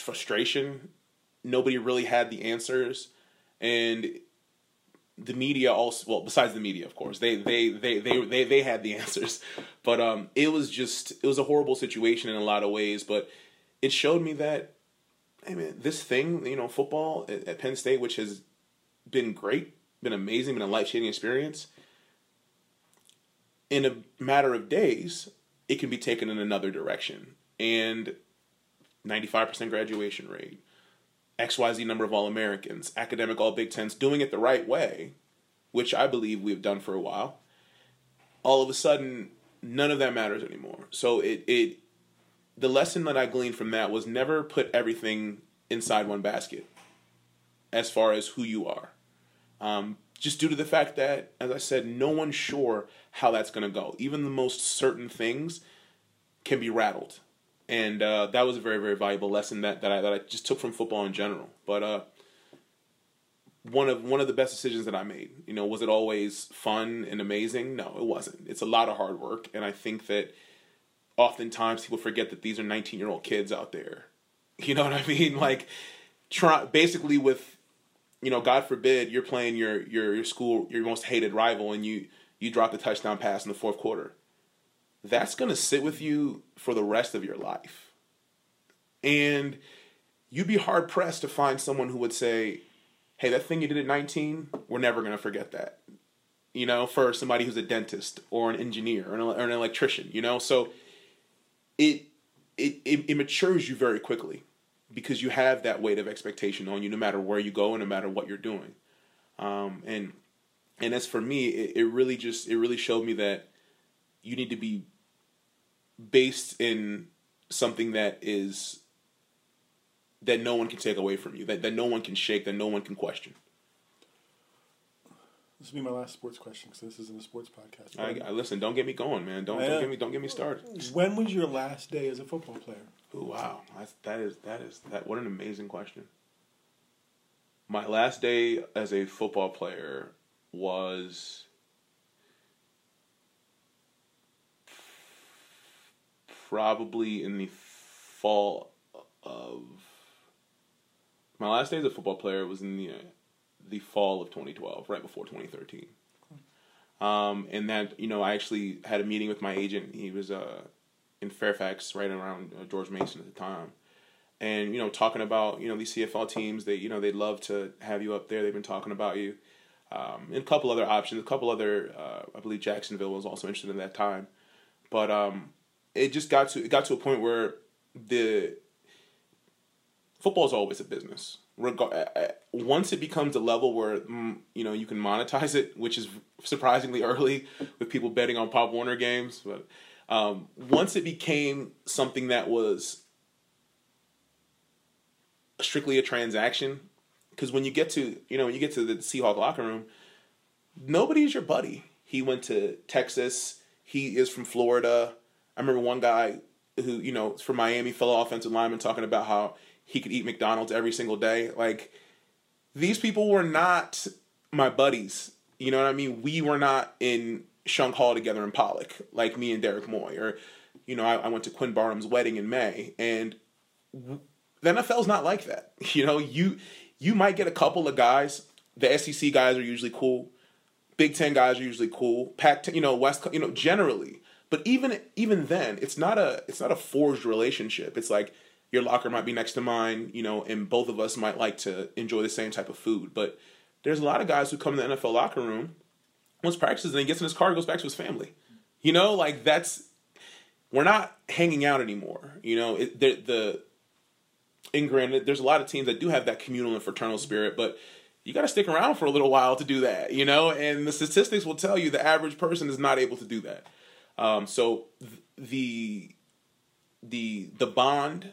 [0.00, 0.88] frustration.
[1.44, 3.08] Nobody really had the answers,
[3.60, 4.18] and
[5.18, 8.62] the media also well besides the media of course they they they they they, they
[8.62, 9.40] had the answers.
[9.82, 13.02] But um it was just it was a horrible situation in a lot of ways.
[13.02, 13.30] But
[13.80, 14.74] it showed me that
[15.46, 18.42] hey man this thing you know football at, at penn state which has
[19.08, 21.68] been great been amazing been a life-changing experience
[23.70, 25.28] in a matter of days
[25.68, 27.34] it can be taken in another direction.
[27.58, 28.14] And
[29.06, 30.60] 95% graduation rate
[31.38, 35.12] XYZ number of All Americans, academic All Big Tens, doing it the right way,
[35.70, 37.38] which I believe we've done for a while,
[38.42, 39.30] all of a sudden,
[39.62, 40.86] none of that matters anymore.
[40.90, 41.78] So it, it
[42.56, 46.66] the lesson that I gleaned from that was never put everything inside one basket
[47.72, 48.90] as far as who you are.
[49.60, 53.50] Um, just due to the fact that, as I said, no one's sure how that's
[53.50, 53.94] going to go.
[53.98, 55.60] Even the most certain things
[56.44, 57.18] can be rattled
[57.68, 60.46] and uh, that was a very very valuable lesson that that I that I just
[60.46, 61.48] took from football in general.
[61.66, 62.00] But uh,
[63.70, 65.30] one of one of the best decisions that I made.
[65.46, 67.76] You know, was it always fun and amazing?
[67.76, 68.46] No, it wasn't.
[68.48, 70.34] It's a lot of hard work, and I think that
[71.16, 74.06] oftentimes people forget that these are 19 year old kids out there.
[74.58, 75.36] You know what I mean?
[75.38, 75.66] Like,
[76.30, 77.56] try basically with,
[78.22, 81.84] you know, God forbid you're playing your your your school your most hated rival and
[81.84, 82.06] you
[82.38, 84.12] you drop the touchdown pass in the fourth quarter
[85.08, 87.90] that's going to sit with you for the rest of your life.
[89.02, 89.58] And
[90.30, 92.62] you'd be hard pressed to find someone who would say,
[93.16, 95.78] hey, that thing you did at 19, we're never going to forget that.
[96.52, 100.08] You know, for somebody who's a dentist or an engineer or an, or an electrician,
[100.12, 100.38] you know?
[100.38, 100.70] So
[101.76, 102.04] it,
[102.56, 104.42] it, it, it matures you very quickly
[104.92, 107.80] because you have that weight of expectation on you no matter where you go and
[107.80, 108.74] no matter what you're doing.
[109.38, 110.12] Um, and
[110.78, 113.48] and as for me, it, it really just it really showed me that
[114.22, 114.84] you need to be
[116.10, 117.08] based in
[117.48, 118.80] something that is
[120.22, 122.54] that no one can take away from you, that, that no one can shake, that
[122.54, 123.34] no one can question.
[125.60, 127.98] This will be my last sports question because this isn't a sports podcast.
[127.98, 128.58] I, I, listen.
[128.58, 129.44] Don't get me going, man.
[129.44, 130.64] Don't, don't get me don't get me started.
[130.92, 132.76] When was your last day as a football player?
[133.14, 135.06] Ooh, wow, That's, that is that is that.
[135.06, 136.04] What an amazing question.
[137.68, 140.12] My last day as a football player
[140.52, 141.45] was
[146.48, 148.70] probably in the fall
[149.22, 149.62] of
[151.38, 152.92] my last day as a football player was in the
[153.68, 155.86] the fall of 2012, right before 2013.
[157.00, 159.94] Um, and that you know, I actually had a meeting with my agent.
[159.94, 160.62] He was uh,
[161.20, 163.72] in Fairfax, right around uh, George Mason at the time,
[164.40, 166.64] and you know, talking about you know these CFL teams.
[166.64, 168.42] They you know they'd love to have you up there.
[168.42, 169.34] They've been talking about you,
[169.92, 171.20] um, and a couple other options.
[171.20, 174.28] A couple other, uh, I believe Jacksonville was also interested in that time,
[174.90, 175.50] but um,
[175.96, 177.54] it just got to it got to a point where
[177.94, 178.56] the
[180.20, 181.38] football is always a business.
[181.56, 181.80] Reg-
[182.52, 186.08] once it becomes a level where mm, you know you can monetize it, which is
[186.44, 187.46] surprisingly early
[187.78, 189.66] with people betting on Pop Warner games, but
[190.08, 193.02] um, once it became something that was
[195.60, 196.80] strictly a transaction,
[197.30, 199.86] because when you get to you know when you get to the Seahawk locker room,
[200.76, 201.84] nobody's your buddy.
[202.04, 203.60] He went to Texas.
[203.82, 205.14] He is from Florida.
[205.56, 206.40] I remember one guy
[206.76, 210.72] who you know from Miami, fellow offensive lineman, talking about how he could eat McDonald's
[210.72, 211.50] every single day.
[211.50, 211.92] Like
[212.74, 214.06] these people were not
[214.52, 215.32] my buddies.
[215.58, 216.20] You know what I mean?
[216.20, 220.16] We were not in Shunk Hall together in Pollock, like me and Derek Moye.
[220.16, 220.38] Or,
[220.86, 223.36] you know, I, I went to Quinn Barham's wedding in May, and
[223.94, 224.20] the
[224.74, 225.72] NFL's not like that.
[225.94, 226.58] You know, you
[226.98, 228.42] you might get a couple of guys.
[228.76, 230.30] The SEC guys are usually cool.
[230.96, 232.26] Big Ten guys are usually cool.
[232.36, 234.20] Pac, you know, West, you know, generally.
[234.50, 237.96] But even even then, it's not a it's not a forged relationship.
[237.98, 238.32] It's like
[238.72, 241.58] your locker might be next to mine, you know, and both of us might like
[241.58, 243.12] to enjoy the same type of food.
[243.14, 243.38] But
[243.82, 245.76] there's a lot of guys who come to the NFL locker room,
[246.42, 248.34] once practices, and he gets in his car, goes back to his family.
[248.82, 249.84] You know, like that's
[250.72, 252.38] we're not hanging out anymore.
[252.42, 253.62] You know, it, the the
[254.74, 257.56] and granted, there's a lot of teams that do have that communal and fraternal spirit,
[257.56, 257.78] but
[258.24, 260.12] you got to stick around for a little while to do that.
[260.12, 263.24] You know, and the statistics will tell you the average person is not able to
[263.24, 263.66] do that.
[264.18, 266.10] Um, so th- the
[267.02, 268.32] the the bond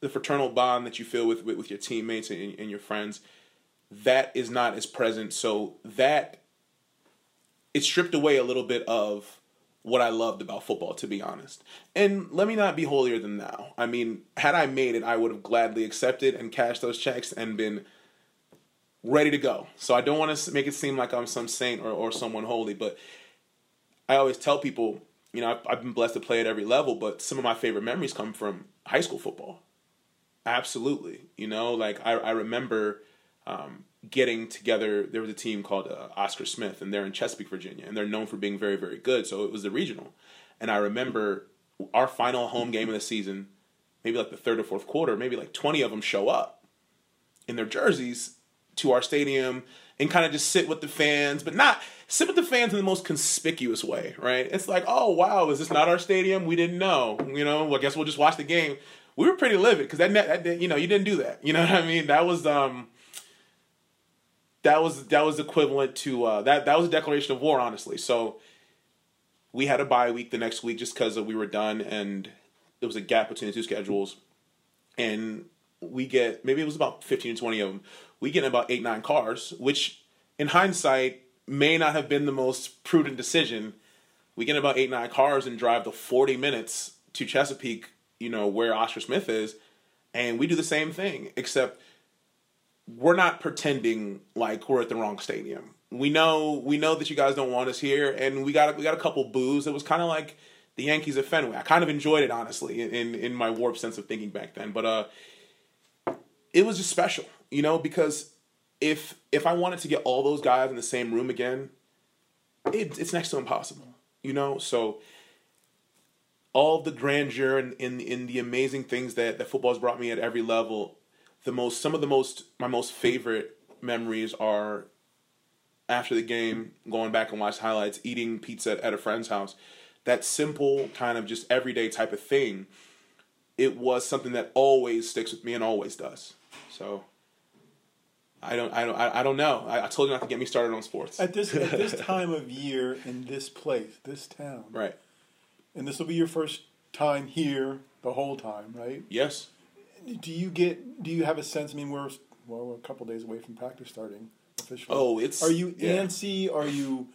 [0.00, 3.20] the fraternal bond that you feel with with, with your teammates and, and your friends
[3.90, 6.42] that is not as present so that
[7.74, 9.38] it stripped away a little bit of
[9.82, 11.64] what I loved about football, to be honest.
[11.94, 13.74] And let me not be holier than thou.
[13.76, 17.32] I mean, had I made it, I would have gladly accepted and cashed those checks
[17.32, 17.84] and been
[19.02, 19.66] ready to go.
[19.76, 22.44] So I don't want to make it seem like I'm some saint or, or someone
[22.44, 22.96] holy, but
[24.08, 26.94] I always tell people, you know, I've, I've been blessed to play at every level,
[26.94, 29.60] but some of my favorite memories come from high school football.
[30.44, 31.22] Absolutely.
[31.36, 33.02] You know, like I, I remember
[33.46, 35.04] um, getting together.
[35.06, 38.06] There was a team called uh, Oscar Smith, and they're in Chesapeake, Virginia, and they're
[38.06, 39.26] known for being very, very good.
[39.26, 40.12] So it was the regional.
[40.60, 41.46] And I remember
[41.94, 43.48] our final home game of the season,
[44.04, 46.64] maybe like the third or fourth quarter, maybe like 20 of them show up
[47.48, 48.36] in their jerseys
[48.76, 49.62] to our stadium
[49.98, 51.80] and kind of just sit with the fans, but not
[52.20, 54.48] with the fans in the most conspicuous way, right?
[54.50, 56.46] It's like, oh wow, is this not our stadium?
[56.46, 57.18] We didn't know.
[57.26, 58.76] You know, well, I guess we'll just watch the game
[59.16, 61.40] we were pretty livid because that, that you know you didn't do that.
[61.44, 62.06] You know what I mean?
[62.06, 62.88] That was um
[64.62, 67.98] that was that was equivalent to uh, that that was a declaration of war, honestly.
[67.98, 68.36] So
[69.52, 72.30] we had a bye week the next week just because we were done and
[72.80, 74.16] there was a gap between the two schedules,
[74.96, 75.44] and
[75.80, 77.80] we get maybe it was about fifteen to twenty of them.
[78.20, 80.02] We get about eight nine cars, which
[80.38, 81.20] in hindsight
[81.52, 83.74] may not have been the most prudent decision.
[84.36, 87.90] We get about eight nine cars and drive the forty minutes to Chesapeake
[88.22, 89.56] you know, where Oscar Smith is,
[90.14, 91.80] and we do the same thing, except
[92.86, 95.74] we're not pretending like we're at the wrong stadium.
[95.90, 98.84] We know we know that you guys don't want us here, and we got we
[98.84, 99.66] got a couple boos.
[99.66, 100.38] It was kind of like
[100.76, 101.56] the Yankees at Fenway.
[101.56, 104.70] I kind of enjoyed it honestly in in my warped sense of thinking back then,
[104.70, 105.04] but uh,
[106.54, 108.30] it was just special, you know, because
[108.82, 111.70] if if I wanted to get all those guys in the same room again,
[112.66, 114.58] it, it's next to impossible, you know.
[114.58, 115.00] So
[116.52, 120.10] all the grandeur and in, in the amazing things that, that football has brought me
[120.10, 120.98] at every level,
[121.44, 124.86] the most some of the most my most favorite memories are
[125.88, 129.54] after the game, going back and watch highlights, eating pizza at a friend's house.
[130.04, 132.66] That simple kind of just everyday type of thing.
[133.56, 136.34] It was something that always sticks with me and always does.
[136.70, 137.04] So
[138.42, 139.64] I don't, I don't, I don't know.
[139.68, 141.20] I, I, told you not to get me started on sports.
[141.20, 144.96] At this, at this time of year in this place, this town, right?
[145.76, 149.04] And this will be your first time here the whole time, right?
[149.08, 149.46] Yes.
[150.20, 151.02] do you get?
[151.02, 151.72] Do you have a sense?
[151.72, 152.10] I mean, we're
[152.46, 154.96] well, we're a couple days away from practice starting officially.
[154.96, 155.98] Oh, it's Are you yeah.
[155.98, 156.52] antsy?
[156.52, 157.08] Are you?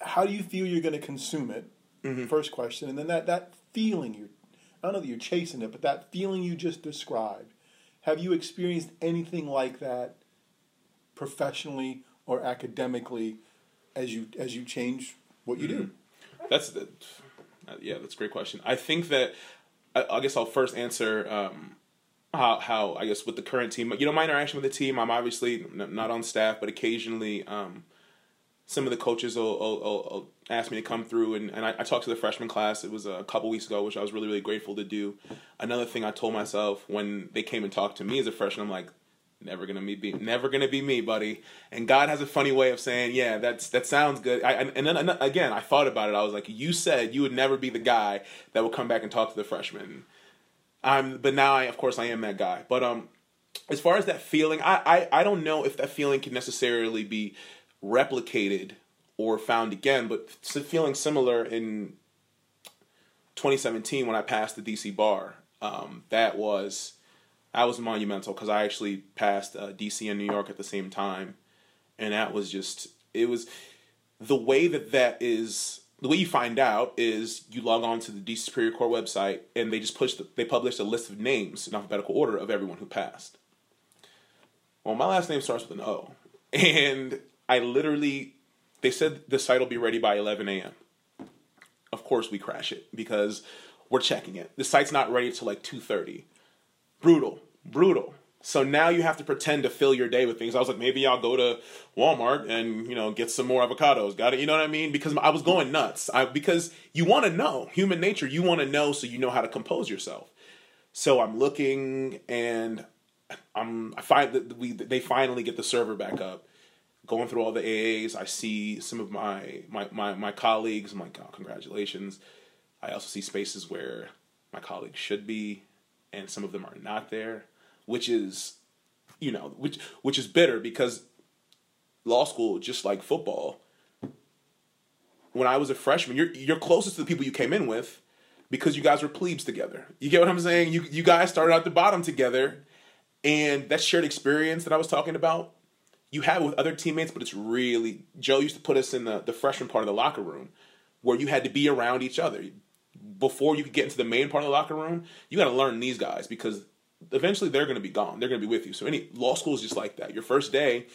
[0.00, 1.70] How do you feel you're going to consume it?
[2.02, 2.26] Mm-hmm.
[2.26, 4.28] First question, and then that that feeling you.
[4.82, 7.54] I don't know that you're chasing it, but that feeling you just described.
[8.02, 10.16] Have you experienced anything like that,
[11.14, 13.36] professionally or academically,
[13.94, 15.90] as you as you change what you do?
[16.50, 16.88] That's the,
[17.68, 18.60] uh, yeah, that's a great question.
[18.64, 19.34] I think that
[19.94, 21.76] I, I guess I'll first answer um,
[22.32, 23.92] how how I guess with the current team.
[23.98, 24.98] You know, my interaction with the team.
[24.98, 27.84] I'm obviously n- not on staff, but occasionally um,
[28.66, 31.64] some of the coaches will, will, will, will ask me to come through, and, and
[31.64, 32.84] I, I talked to the freshman class.
[32.84, 35.14] It was a couple weeks ago, which I was really really grateful to do.
[35.60, 38.66] Another thing I told myself when they came and talked to me as a freshman,
[38.66, 38.90] I'm like.
[39.44, 41.42] Never gonna be, never gonna be me, buddy.
[41.70, 44.86] And God has a funny way of saying, "Yeah, that's that sounds good." I, and,
[44.86, 46.14] then again, I thought about it.
[46.14, 49.02] I was like, "You said you would never be the guy that would come back
[49.02, 50.04] and talk to the freshmen."
[50.82, 52.62] I'm, but now I, of course, I am that guy.
[52.68, 53.08] But um,
[53.68, 57.04] as far as that feeling, I, I, I don't know if that feeling can necessarily
[57.04, 57.34] be
[57.82, 58.72] replicated
[59.16, 60.08] or found again.
[60.08, 61.94] But feeling similar in
[63.36, 65.34] 2017 when I passed the DC bar.
[65.60, 66.94] Um, that was
[67.54, 70.90] that was monumental because I actually passed uh, DC and New York at the same
[70.90, 71.36] time,
[71.98, 73.46] and that was just it was
[74.20, 78.10] the way that that is the way you find out is you log on to
[78.10, 81.18] the DC Superior Court website and they just push the, they published a list of
[81.20, 83.38] names in alphabetical order of everyone who passed.
[84.82, 86.10] Well, my last name starts with an O,
[86.52, 88.34] and I literally
[88.80, 90.72] they said the site will be ready by 11 a.m.
[91.92, 93.44] Of course, we crash it because
[93.88, 94.50] we're checking it.
[94.56, 96.24] The site's not ready till like 2:30.
[97.04, 98.14] Brutal, brutal.
[98.40, 100.54] So now you have to pretend to fill your day with things.
[100.54, 101.60] I was like, maybe I'll go to
[101.96, 104.16] Walmart and you know get some more avocados.
[104.16, 104.40] Got it?
[104.40, 104.90] You know what I mean?
[104.90, 106.08] Because I was going nuts.
[106.12, 108.26] I because you want to know human nature.
[108.26, 110.30] You want to know so you know how to compose yourself.
[110.94, 112.86] So I'm looking and
[113.54, 116.46] I'm I find that we they finally get the server back up.
[117.06, 120.92] Going through all the AAs, I see some of my my my, my colleagues.
[120.92, 122.18] I'm like, oh, congratulations.
[122.82, 124.08] I also see spaces where
[124.54, 125.64] my colleagues should be,
[126.14, 127.44] and some of them are not there,
[127.86, 128.54] which is,
[129.20, 131.02] you know, which which is bitter because
[132.04, 133.60] law school, just like football,
[135.32, 138.00] when I was a freshman, you're you're closest to the people you came in with
[138.50, 139.86] because you guys were plebes together.
[140.00, 140.72] You get what I'm saying?
[140.72, 142.64] You you guys started at the bottom together,
[143.22, 145.52] and that shared experience that I was talking about,
[146.10, 149.04] you have it with other teammates, but it's really Joe used to put us in
[149.04, 150.50] the, the freshman part of the locker room
[151.02, 152.44] where you had to be around each other.
[153.18, 155.50] Before you could get into the main part of the locker room, you got to
[155.50, 156.64] learn these guys because
[157.12, 158.20] eventually they're going to be gone.
[158.20, 158.72] They're going to be with you.
[158.72, 160.14] So any law school is just like that.
[160.14, 160.86] Your first day,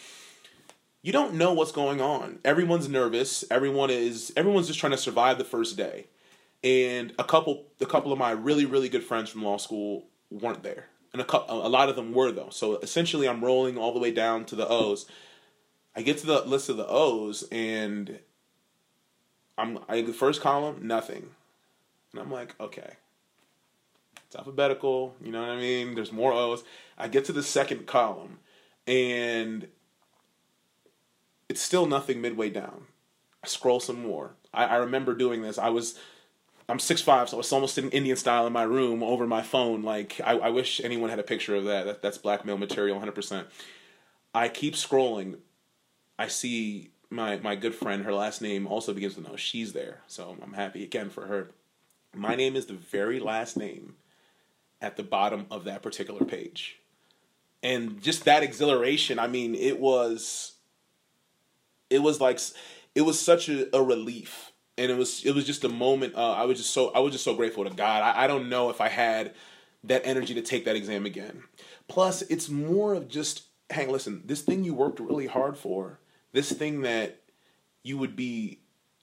[1.01, 2.39] you don't know what's going on.
[2.43, 3.43] Everyone's nervous.
[3.49, 6.07] Everyone is everyone's just trying to survive the first day.
[6.63, 10.63] And a couple a couple of my really really good friends from law school weren't
[10.63, 10.87] there.
[11.13, 12.49] And a couple, a lot of them were though.
[12.49, 15.05] So essentially I'm rolling all the way down to the O's.
[15.95, 18.19] I get to the list of the O's and
[19.57, 21.29] I'm I the first column nothing.
[22.11, 22.93] And I'm like, okay.
[24.25, 25.95] It's alphabetical, you know what I mean?
[25.95, 26.63] There's more O's.
[26.97, 28.39] I get to the second column
[28.85, 29.67] and
[31.47, 32.85] it's still nothing midway down.
[33.43, 34.35] I scroll some more.
[34.53, 35.57] I, I remember doing this.
[35.57, 35.97] I was
[36.67, 39.81] I'm six five, so it's almost sitting Indian style in my room over my phone.
[39.83, 41.85] Like I, I wish anyone had a picture of that.
[41.85, 43.13] that that's blackmail material, 100.
[43.13, 43.47] percent
[44.33, 45.37] I keep scrolling.
[46.17, 48.03] I see my my good friend.
[48.03, 49.35] Her last name also begins with no.
[49.35, 51.51] She's there, so I'm happy again for her.
[52.19, 53.95] My name is the very last name
[54.81, 56.79] at the bottom of that particular page,
[57.63, 59.19] and just that exhilaration.
[59.19, 60.53] I mean, it was.
[61.89, 62.39] It was like,
[62.93, 66.15] it was such a, a relief and it was it was just a moment.
[66.15, 68.01] Uh, I was just so I was just so grateful to God.
[68.01, 69.35] I, I don't know if I had
[69.83, 71.43] that energy to take that exam again.
[71.89, 73.91] Plus, it's more of just hang.
[73.91, 75.99] Listen, this thing you worked really hard for,
[76.31, 77.21] this thing that
[77.83, 78.59] you would be,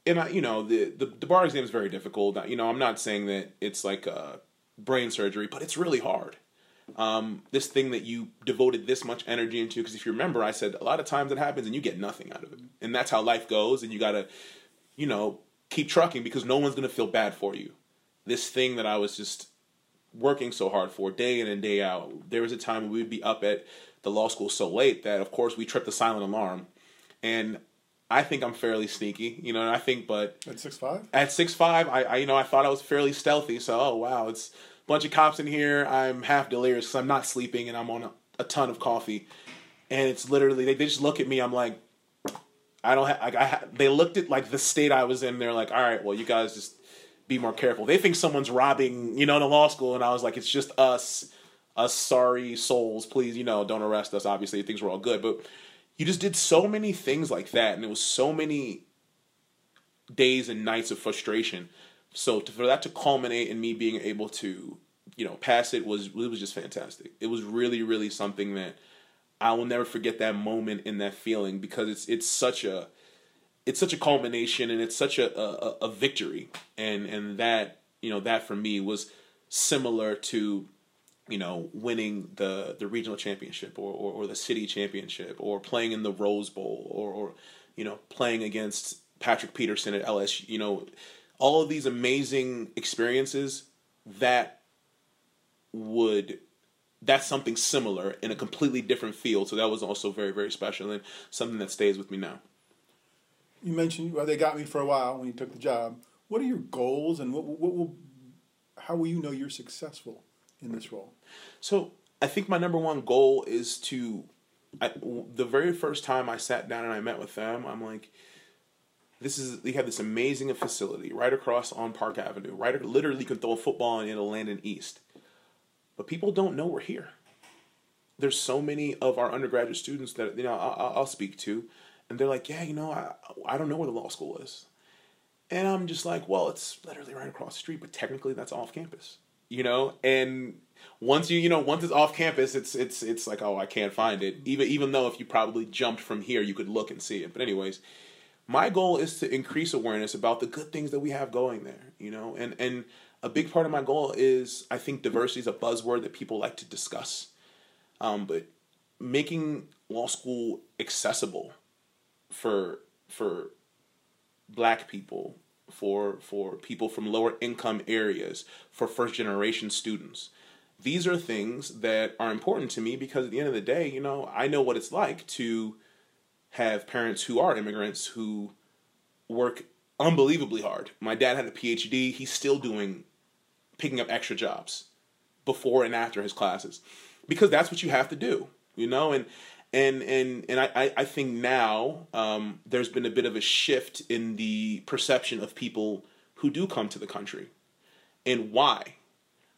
[0.07, 2.47] and I, you know, the, the the bar exam is very difficult.
[2.49, 4.40] You know, I'm not saying that it's like a
[4.79, 6.37] brain surgery, but it's really hard.
[6.97, 10.52] Um, this thing that you devoted this much energy into, because if you remember, I
[10.52, 12.94] said a lot of times it happens and you get nothing out of it, and
[12.94, 13.83] that's how life goes.
[13.83, 14.29] And you gotta,
[14.94, 15.40] you know,
[15.71, 17.73] keep trucking because no one's to feel bad for you.
[18.25, 19.48] This thing that I was just
[20.15, 22.31] working so hard for day in and day out.
[22.31, 23.67] There was a time when we'd be up at
[24.02, 26.67] the law school so late that, of course, we tripped the silent alarm.
[27.23, 27.59] And
[28.11, 29.61] I think I'm fairly sneaky, you know.
[29.63, 32.42] And I think, but at six five, at six five, I, I, you know, I
[32.44, 33.59] thought I was fairly stealthy.
[33.59, 35.87] So, oh wow, it's a bunch of cops in here.
[35.87, 39.27] I'm half delirious because I'm not sleeping and I'm on a, a ton of coffee.
[39.90, 41.40] And it's literally they, they just look at me.
[41.40, 41.79] I'm like,
[42.85, 43.21] I don't have.
[43.21, 45.38] Like, I ha- they looked at like the state I was in.
[45.38, 46.77] They're like, all right, well, you guys just
[47.29, 47.87] be more careful.
[47.87, 50.71] They think someone's robbing, you know, the law school, and I was like, it's just
[50.79, 51.33] us.
[51.77, 54.25] us sorry souls, please, you know, don't arrest us.
[54.25, 55.40] Obviously, things were all good, but
[55.97, 58.83] you just did so many things like that, and it was so many
[60.15, 61.69] days and nights of frustration.
[62.15, 64.79] So to, for that to culminate in me being able to,
[65.17, 67.13] you know, pass it was it was just fantastic.
[67.21, 68.77] It was really, really something that
[69.40, 72.88] I will never forget that moment and that feeling because it's it's such a
[73.65, 78.11] it's such a culmination and it's such a, a, a victory and and that you
[78.11, 79.11] know that for me was
[79.49, 80.69] similar to
[81.29, 85.92] you know winning the the regional championship or, or, or the city championship or playing
[85.92, 87.35] in the Rose Bowl or, or
[87.77, 90.87] you know playing against Patrick Peterson at LSU you know
[91.38, 93.64] all of these amazing experiences
[94.06, 94.60] that
[95.72, 96.38] would
[97.02, 99.48] that's something similar in a completely different field.
[99.48, 102.40] So that was also very, very special and something that stays with me now.
[103.62, 106.00] You mentioned well, they got me for a while when you took the job.
[106.29, 107.94] What are your goals, and what, what will,
[108.79, 110.24] how will you know you're successful
[110.67, 111.12] in this role?
[111.60, 114.25] So I think my number one goal is to,
[114.81, 114.92] I,
[115.35, 118.10] the very first time I sat down and I met with them, I'm like,
[119.21, 122.85] this is they have this amazing facility right across on Park Avenue, right?
[122.85, 125.00] Literally, can throw a football and it'll land in East
[125.96, 127.10] but people don't know we're here.
[128.19, 131.64] There's so many of our undergraduate students that you know I'll, I'll speak to,
[132.08, 133.14] and they're like, "Yeah, you know, I
[133.46, 134.67] I don't know where the law school is,"
[135.50, 138.73] and I'm just like, "Well, it's literally right across the street, but technically that's off
[138.73, 139.19] campus."
[139.49, 140.55] You know, and
[141.01, 143.92] once you you know once it's off campus, it's it's it's like, "Oh, I can't
[143.92, 147.01] find it." Even even though if you probably jumped from here, you could look and
[147.01, 147.33] see it.
[147.33, 147.81] But anyways,
[148.47, 151.92] my goal is to increase awareness about the good things that we have going there.
[151.99, 152.85] You know, and and
[153.23, 156.38] a big part of my goal is I think diversity is a buzzword that people
[156.38, 157.29] like to discuss,
[158.01, 158.47] um, but
[158.99, 161.53] making law school accessible
[162.31, 163.51] for for
[164.49, 165.37] black people,
[165.77, 170.31] for for people from lower income areas, for first generation students.
[170.83, 173.88] These are things that are important to me because at the end of the day,
[173.88, 175.77] you know, I know what it's like to
[176.50, 178.52] have parents who are immigrants who
[179.29, 179.64] work
[179.98, 180.90] unbelievably hard.
[181.00, 182.12] My dad had a PhD.
[182.12, 183.04] He's still doing
[183.79, 184.85] picking up extra jobs
[185.44, 186.81] before and after his classes
[187.29, 189.24] because that's what you have to do you know and
[189.77, 194.00] and and and I, I think now um, there's been a bit of a shift
[194.08, 196.06] in the perception of people
[196.37, 197.48] who do come to the country
[198.24, 198.94] and why.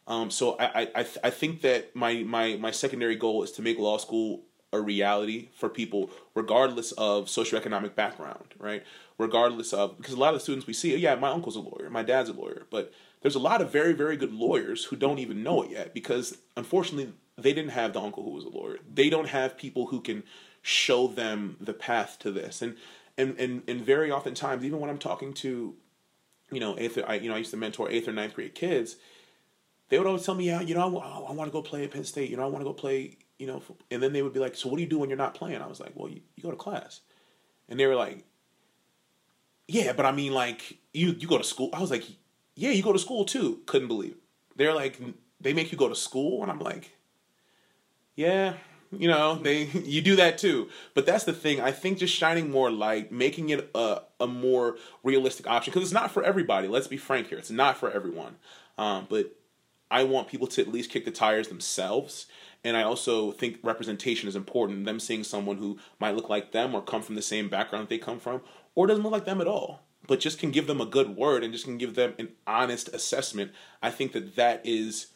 [0.08, 3.78] Um, so I, I, I think that my, my, my secondary goal is to make
[3.78, 4.40] law school
[4.72, 8.84] a reality for people regardless of socioeconomic background right?
[9.16, 11.88] Regardless of because a lot of the students we see yeah my uncle's a lawyer
[11.88, 12.92] my dad's a lawyer but
[13.22, 16.36] there's a lot of very very good lawyers who don't even know it yet because
[16.54, 20.00] unfortunately they didn't have the uncle who was a lawyer they don't have people who
[20.00, 20.22] can
[20.60, 22.60] show them the path to this.
[22.60, 22.76] And
[23.16, 25.74] and and, and very oftentimes even when i'm talking to
[26.50, 28.96] you know eighth I, you know i used to mentor eighth or ninth grade kids
[29.88, 31.90] they would always tell me yeah you know i, I want to go play at
[31.90, 34.32] penn state you know i want to go play you know and then they would
[34.32, 35.60] be like so what do you do when you're not playing?
[35.60, 37.00] I was like well you, you go to class.
[37.68, 38.24] And they were like
[39.66, 41.70] yeah but i mean like you you go to school.
[41.72, 42.04] I was like
[42.58, 43.60] yeah, you go to school too.
[43.66, 44.18] Couldn't believe it.
[44.56, 45.00] They're like,
[45.40, 46.90] they make you go to school, and I'm like,
[48.18, 48.54] yeah,
[48.90, 50.68] you know, they you do that too.
[50.92, 51.60] But that's the thing.
[51.60, 55.94] I think just shining more light, making it a a more realistic option because it's
[55.94, 56.66] not for everybody.
[56.66, 57.38] Let's be frank here.
[57.38, 58.36] It's not for everyone.
[58.76, 59.36] Um, but
[59.88, 62.26] I want people to at least kick the tires themselves.
[62.64, 64.84] And I also think representation is important.
[64.84, 67.98] Them seeing someone who might look like them or come from the same background they
[67.98, 68.40] come from,
[68.74, 71.44] or doesn't look like them at all but just can give them a good word
[71.44, 73.52] and just can give them an honest assessment,
[73.82, 75.08] I think that that is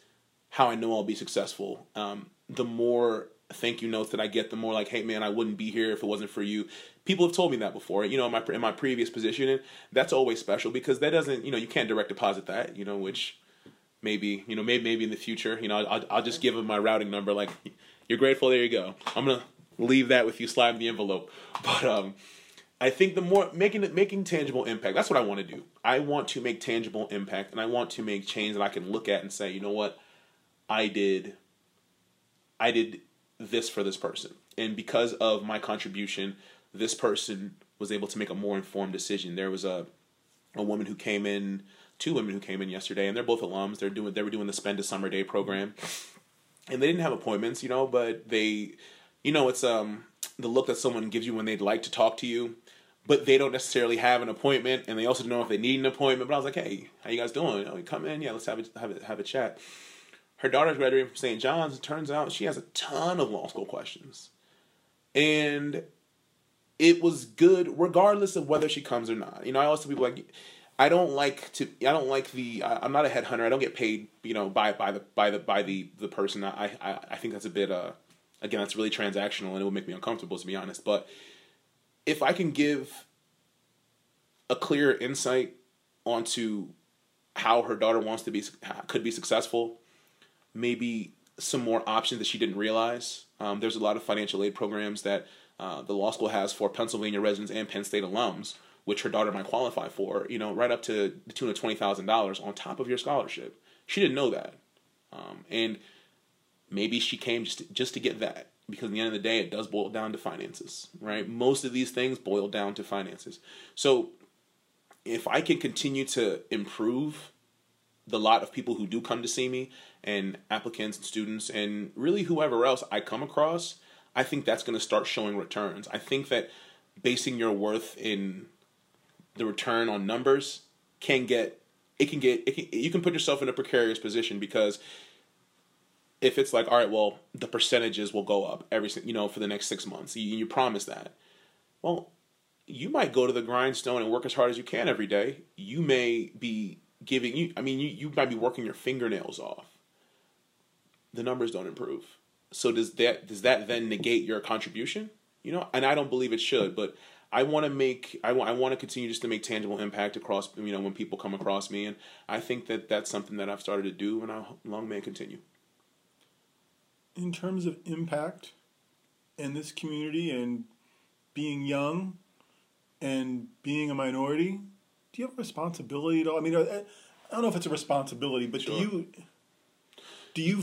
[0.50, 1.86] how I know I'll be successful.
[1.94, 5.28] Um, the more thank you notes that I get, the more like, hey man, I
[5.28, 6.68] wouldn't be here if it wasn't for you.
[7.04, 9.60] People have told me that before, you know, in my in my previous position, and
[9.92, 12.96] that's always special because that doesn't, you know, you can't direct deposit that, you know,
[12.96, 13.38] which
[14.02, 16.66] maybe, you know, maybe maybe in the future, you know, I'll, I'll just give them
[16.66, 17.50] my routing number, like,
[18.08, 18.94] you're grateful, there you go.
[19.14, 19.42] I'm gonna
[19.78, 21.30] leave that with you, slide the envelope,
[21.64, 22.14] but um
[22.82, 24.96] I think the more making it making tangible impact.
[24.96, 25.62] That's what I want to do.
[25.84, 28.90] I want to make tangible impact, and I want to make change that I can
[28.90, 30.00] look at and say, you know what,
[30.68, 31.36] I did.
[32.62, 33.00] I did
[33.38, 36.36] this for this person, and because of my contribution,
[36.72, 39.36] this person was able to make a more informed decision.
[39.36, 39.86] There was a
[40.54, 41.62] a woman who came in,
[41.98, 43.78] two women who came in yesterday, and they're both alums.
[43.78, 45.74] They're doing they were doing the spend a summer day program,
[46.68, 48.74] and they didn't have appointments, you know, but they,
[49.24, 50.04] you know, it's um
[50.38, 52.56] the look that someone gives you when they'd like to talk to you
[53.06, 55.80] but they don't necessarily have an appointment, and they also don't know if they need
[55.80, 56.28] an appointment.
[56.28, 57.66] But I was like, hey, how you guys doing?
[57.66, 59.58] Oh, come in, yeah, let's have a, have a, have a chat.
[60.42, 61.40] Her daughter's graduating from St.
[61.40, 61.76] John's.
[61.76, 64.30] It turns out she has a ton of law school questions,
[65.14, 65.84] and
[66.80, 69.42] it was good regardless of whether she comes or not.
[69.46, 70.26] You know, I always tell people like,
[70.80, 71.68] I don't like to.
[71.82, 72.64] I don't like the.
[72.64, 73.42] I, I'm not a headhunter.
[73.46, 74.08] I don't get paid.
[74.24, 76.42] You know, by by the by the by the the person.
[76.42, 77.70] I I, I think that's a bit.
[77.70, 77.92] Uh,
[78.40, 80.84] again, that's really transactional, and it would make me uncomfortable to be honest.
[80.84, 81.06] But
[82.04, 83.06] if I can give
[84.50, 85.54] a clear insight
[86.04, 86.70] onto
[87.36, 88.42] how her daughter wants to be
[88.88, 89.78] could be successful,
[90.54, 93.24] maybe some more options that she didn't realize.
[93.40, 95.26] Um, there's a lot of financial aid programs that
[95.58, 99.32] uh, the law school has for Pennsylvania residents and Penn State alums, which her daughter
[99.32, 100.26] might qualify for.
[100.28, 102.98] You know, right up to the tune of twenty thousand dollars on top of your
[102.98, 103.60] scholarship.
[103.86, 104.54] She didn't know that,
[105.12, 105.78] um, and
[106.70, 109.18] maybe she came just to, just to get that because at the end of the
[109.18, 111.28] day, it does boil down to finances, right?
[111.28, 113.38] Most of these things boil down to finances.
[113.74, 114.10] So,
[115.04, 117.32] if I can continue to improve
[118.06, 119.70] the lot of people who do come to see me
[120.02, 123.76] and applicants and students and really whoever else I come across,
[124.14, 125.88] I think that's going to start showing returns.
[125.92, 126.50] I think that
[127.00, 128.46] basing your worth in
[129.34, 130.62] the return on numbers
[131.00, 131.60] can get
[131.98, 134.78] it can get it can, you can put yourself in a precarious position because
[136.20, 139.40] if it's like all right well the percentages will go up every you know for
[139.40, 141.14] the next six months you, you promise that
[141.80, 142.10] well
[142.66, 145.38] you might go to the grindstone and work as hard as you can every day
[145.56, 149.66] you may be giving you i mean you, you might be working your fingernails off.
[151.14, 152.04] The numbers don't improve.
[152.52, 155.10] So does that does that then negate your contribution?
[155.42, 156.94] You know and i don't believe it should but
[157.32, 160.16] i want to make i want i want to continue just to make tangible impact
[160.16, 161.96] across you know when people come across me and
[162.28, 165.38] i think that that's something that i've started to do and I long may continue.
[167.16, 168.52] In terms of impact
[169.36, 170.64] in this community and
[171.34, 172.18] being young
[173.00, 174.60] and being a minority
[175.12, 176.82] do you have a responsibility at all i mean i
[177.30, 178.78] don't know if it's a responsibility but sure.
[178.78, 179.06] do you
[180.34, 180.62] do you